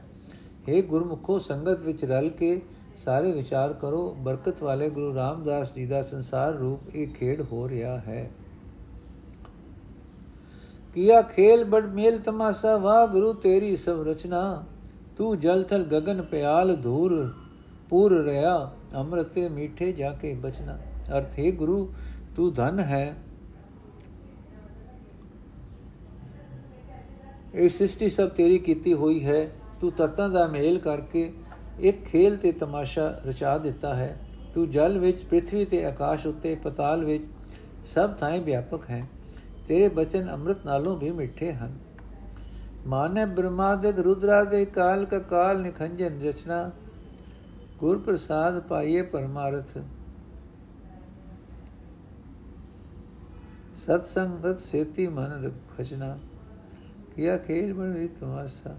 हे 0.68 0.82
ਗੁਰਮੁਖੋ, 0.84 1.40
ਸੰਗਤ 1.40 1.82
ਵਿੱਚ 1.82 2.06
ਰਲ 2.06 2.30
ਕੇ 2.30 2.62
ਸਾਰੇ 2.96 3.32
ਵਿਚਾਰ 3.32 3.74
ਕਰੋ, 3.74 4.16
ਬਰਕਤ 4.20 4.64
ਵਾਲੇ 4.64 4.90
ਗੁਰੂ 4.90 5.16
ਰਾਮਦਾਸ 5.16 5.74
ਜੀ 5.74 5.86
ਦਾ 5.86 6.02
ਸੰਸਾਰ 6.02 6.54
ਰੂਪ 6.54 6.96
ਇਹ 6.96 7.08
ਖੇਡ 7.08 7.42
ਹੋ 7.42 7.70
ਰਿਹਾ 7.70 7.98
ਹੈ। 7.98 8.32
ਕੀਆ 10.94 11.22
ਖੇਲ 11.22 11.64
ਬੜ 11.64 11.84
ਮੇਲ 11.84 12.20
ਤਮਾਸਾ 12.20 12.78
ਵਾ 12.78 13.06
ਗੁਰੂ 13.06 13.34
ਤੇਰੀ 13.34 13.78
ਸਭ 13.78 14.06
ਰਚਨਾ। 14.08 14.64
ਤੂੰ 15.18 15.40
ਜਲ 15.40 15.64
ਥਲ 15.64 15.84
ਗगन 15.84 16.24
ਪਿਆਲ 16.24 16.76
ਧੂਰ, 16.76 17.34
ਪੂਰ 17.90 18.24
ਰਿਆ 18.24 18.72
ਅੰਮ੍ਰਿਤ 18.96 19.28
ਤੇ 19.28 19.50
ਮੀਠੇ 19.50 19.92
ਜਾ 19.92 20.12
ਕੇ 20.12 20.34
ਬਚਨਾ। 20.34 20.78
ਅਰਥ, 21.18 21.40
ਹੈ 21.40 21.52
ਗੁਰੂ, 21.52 21.94
ਤੂੰ 22.36 22.54
ਧਨ 22.54 22.80
ਹੈ। 22.80 23.16
ਇਹ 27.54 27.70
ਸ੍ਰਿਸ਼ਟੀ 27.70 28.10
ਸਭ 28.10 28.30
ਤੇਰੀ 28.30 28.58
ਕੀਤੀ 28.58 28.94
ਹੋਈ 28.94 29.26
ਹੈ। 29.26 29.52
ਤੂੰ 29.82 29.92
ਤਤਾਂ 29.92 30.30
ਦਾ 30.30 30.48
ਮੇਲ 30.48 30.80
ਕਰਕੇ 30.80 31.34
ਇੱਕ 31.80 32.06
ਖੇਲ 32.06 32.38
ਤੇ 32.38 32.52
ਤਮਾਸ਼ਾ 32.52 33.22
ਰਚਾ 33.28 33.58
ਦਿੱਤਾ 33.58 33.94
ਹੈ। 33.94 34.20
ਤੂੰ 34.54 34.70
ਜਲ 34.70 35.00
ਵਿੱਚ 35.00 35.24
ਪ੍ਰithvi 35.24 35.66
ਤੇ 35.72 35.86
ਆਕਾਸ਼ 35.86 36.28
ਉੱਤੇ, 36.28 36.56
ਪਤਾਲ 36.56 37.06
ਵਿੱਚ 37.06 37.24
ਸਭ 37.86 38.14
ਥਾਂ 38.14 38.38
ਵਿਆਪਕ 38.38 38.90
ਹੈ। 38.90 39.08
ਤੇਰੇ 39.68 39.90
ਬਚਨ 39.90 40.30
ਅੰਮ੍ਰਿਤ 40.30 40.66
ਨਾਲੋਂ 40.66 40.98
ਵੀ 40.98 41.12
ਮਿੱਠੇ 41.12 41.52
ਹਨ। 41.52 41.78
ਮਾਨੇ 42.88 43.26
ਬ੍ਰਹਮਾ 43.26 43.76
ਦੇ 43.76 43.92
ਰੁਦਰਾ 43.92 44.44
ਦੇ 44.44 44.66
ਕਾਲ 44.66 45.06
ਕਾ 45.06 45.20
ਕਾਲ 45.20 45.62
ਨਿਖੰਜਨ 45.62 46.22
ਰਚਨਾ। 46.22 46.72
ਗੁਰ 47.80 48.00
ਪ੍ਰਸਾਦ 48.00 48.60
ਪਾਈਏ 48.60 49.02
ਪਰਮਾਰਥ। 49.02 49.78
ਸਤ 53.76 54.04
ਸੰਗਤ 54.04 54.60
ਸੇਤੀ 54.60 55.08
ਮਨ 55.08 55.52
ਖਜਨਾ 55.78 56.18
ਕੀਆ 57.16 57.38
ਖੇਲ 57.38 57.74
ਬਣ 57.74 57.94
ਵੀ 57.94 58.08
ਤਮਾਸਾ। 58.08 58.76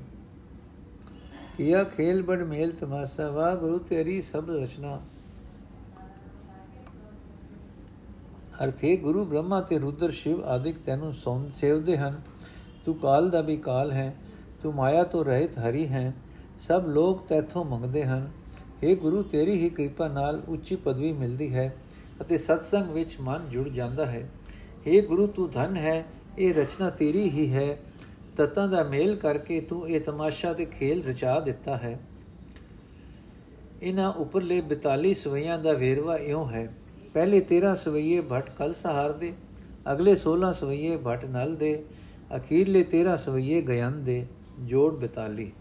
ਕੀਆ 1.56 1.84
ਖੇਲ 1.84 2.22
ਬੜ 2.22 2.42
ਮੇਲ 2.42 2.70
ਤਮਾਸਾ 2.70 3.30
ਵਾ 3.30 3.54
ਗੁਰੂ 3.54 3.78
ਤੇਰੀ 3.78 4.22
ਸਭ 4.22 4.50
ਰਚਨਾ। 4.50 5.00
ਅਰਥੇ 8.64 8.96
ਗੁਰੂ 8.96 9.24
ਬ੍ਰਹਮਾ 9.24 9.60
ਤੇ 9.60 9.78
ਰੁਦਰ 9.78 10.10
ਸ਼ਿਵ 10.10 10.44
ਆਦਿਕ 10.44 10.76
ਤੈਨੂੰ 10.78 11.12
ਸੌਂ 11.12 11.50
ਸੇਵਦੇ 11.54 11.96
ਹਨ। 11.96 12.20
ਤੂੰ 12.84 12.94
ਕਾਲ 12.94 13.30
ਦਾ 13.30 13.40
ਵੀ 13.40 13.56
ਕਾਲ 13.56 13.92
ਹੈ, 13.92 14.14
ਤੂੰ 14.62 14.74
ਮਾਇਆ 14.74 15.04
ਤੋਂ 15.04 15.24
ਰਹਿਤ 15.24 15.58
ਹਰੀ 15.58 15.88
ਹੈ, 15.88 16.14
ਸਭ 16.58 16.84
ਲੋਕ 16.86 17.26
ਤੈਥੋਂ 17.26 17.64
ਮੰਗਦੇ 17.64 18.04
ਹਨ। 18.04 18.30
हे 18.84 18.96
ਗੁਰੂ, 18.96 19.22
ਤੇਰੀ 19.22 19.52
ਹੀ 19.52 19.68
ਕਿਰਪਾ 19.68 20.08
ਨਾਲ 20.08 20.42
ਉੱਚੀ 20.48 20.76
ਪਦਵੀ 20.76 21.12
ਮਿਲਦੀ 21.12 21.54
ਹੈ 21.54 21.76
ਅਤੇ 22.20 22.38
ਸਤਸੰਗ 22.38 22.90
ਵਿੱਚ 22.90 23.16
ਮਨ 23.20 23.48
ਜੁੜ 23.48 23.68
ਜਾਂਦਾ 23.68 24.06
ਹੈ। 24.06 24.30
हे 24.88 25.06
ਗੁਰੂ, 25.06 25.26
ਤੂੰ 25.26 25.50
ਧਨ 25.50 25.76
ਹੈ, 25.76 26.04
ਇਹ 26.38 26.54
ਰਚਨਾ 26.54 26.90
ਤੇਰੀ 26.90 27.30
ਹੀ 27.30 27.52
ਹੈ 27.52 27.78
ਤਤਾਂ 28.36 28.68
ਦਾ 28.68 28.82
ਮੇਲ 28.84 29.16
ਕਰਕੇ 29.16 29.60
ਤੂੰ 29.60 29.88
ਇਹ 29.88 30.00
ਤਮਾਸ਼ਾ 30.00 30.52
ਤੇ 30.52 30.64
ਖੇਲ 30.64 31.04
ਰਚਾ 31.04 31.40
ਦਿੱਤਾ 31.40 31.76
ਹੈ। 31.76 31.98
ਇਹਨਾਂ 33.82 34.12
ਉੱਪਰਲੇ 34.12 34.60
42 34.60 35.14
ਸਵਈਆਂ 35.14 35.58
ਦਾ 35.58 35.72
ਵੇਰਵਾ 35.72 36.16
ਇਉਂ 36.16 36.48
ਹੈ। 36.48 36.72
ਪਹਿਲੇ 37.14 37.40
13 37.40 37.74
ਸਵਈਏ 37.74 38.20
ਭਟ 38.20 38.50
ਕਲ 38.50 38.74
ਸਹਾਰ 38.74 39.12
ਦੇ, 39.12 39.32
ਅਗਲੇ 39.92 40.16
16 40.16 40.52
ਸਵਈਏ 40.52 40.96
ਭਟ 41.06 41.24
ਨਲ 41.24 41.56
ਦੇ, 41.56 41.84
ਅਖੀਰਲੇ 42.36 42.82
13 42.84 43.16
ਸਵਈਏ 43.16 43.62
ਗਯਨ 43.62 44.04
ਦੇ, 44.04 44.26
ਜੋੜ 44.60 44.94
42 44.94 45.52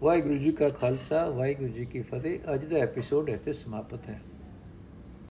ਵਾਹਿਗੁਰੂ 0.00 0.34
ਜੀ 0.34 0.52
ਕਾ 0.52 0.68
ਖਾਲਸਾ, 0.68 1.28
ਵਾਹਿਗੁਰੂ 1.30 1.68
ਜੀ 1.68 1.84
ਕੀ 1.84 2.02
ਫਤਿਹ। 2.02 2.54
ਅੱਜ 2.54 2.64
ਦਾ 2.64 2.76
ਐਪੀਸੋਡ 2.76 3.28
ਇੱਥੇ 3.28 3.52
ਸਮਾਪਤ 3.52 4.08
ਹੈ। 4.08 4.20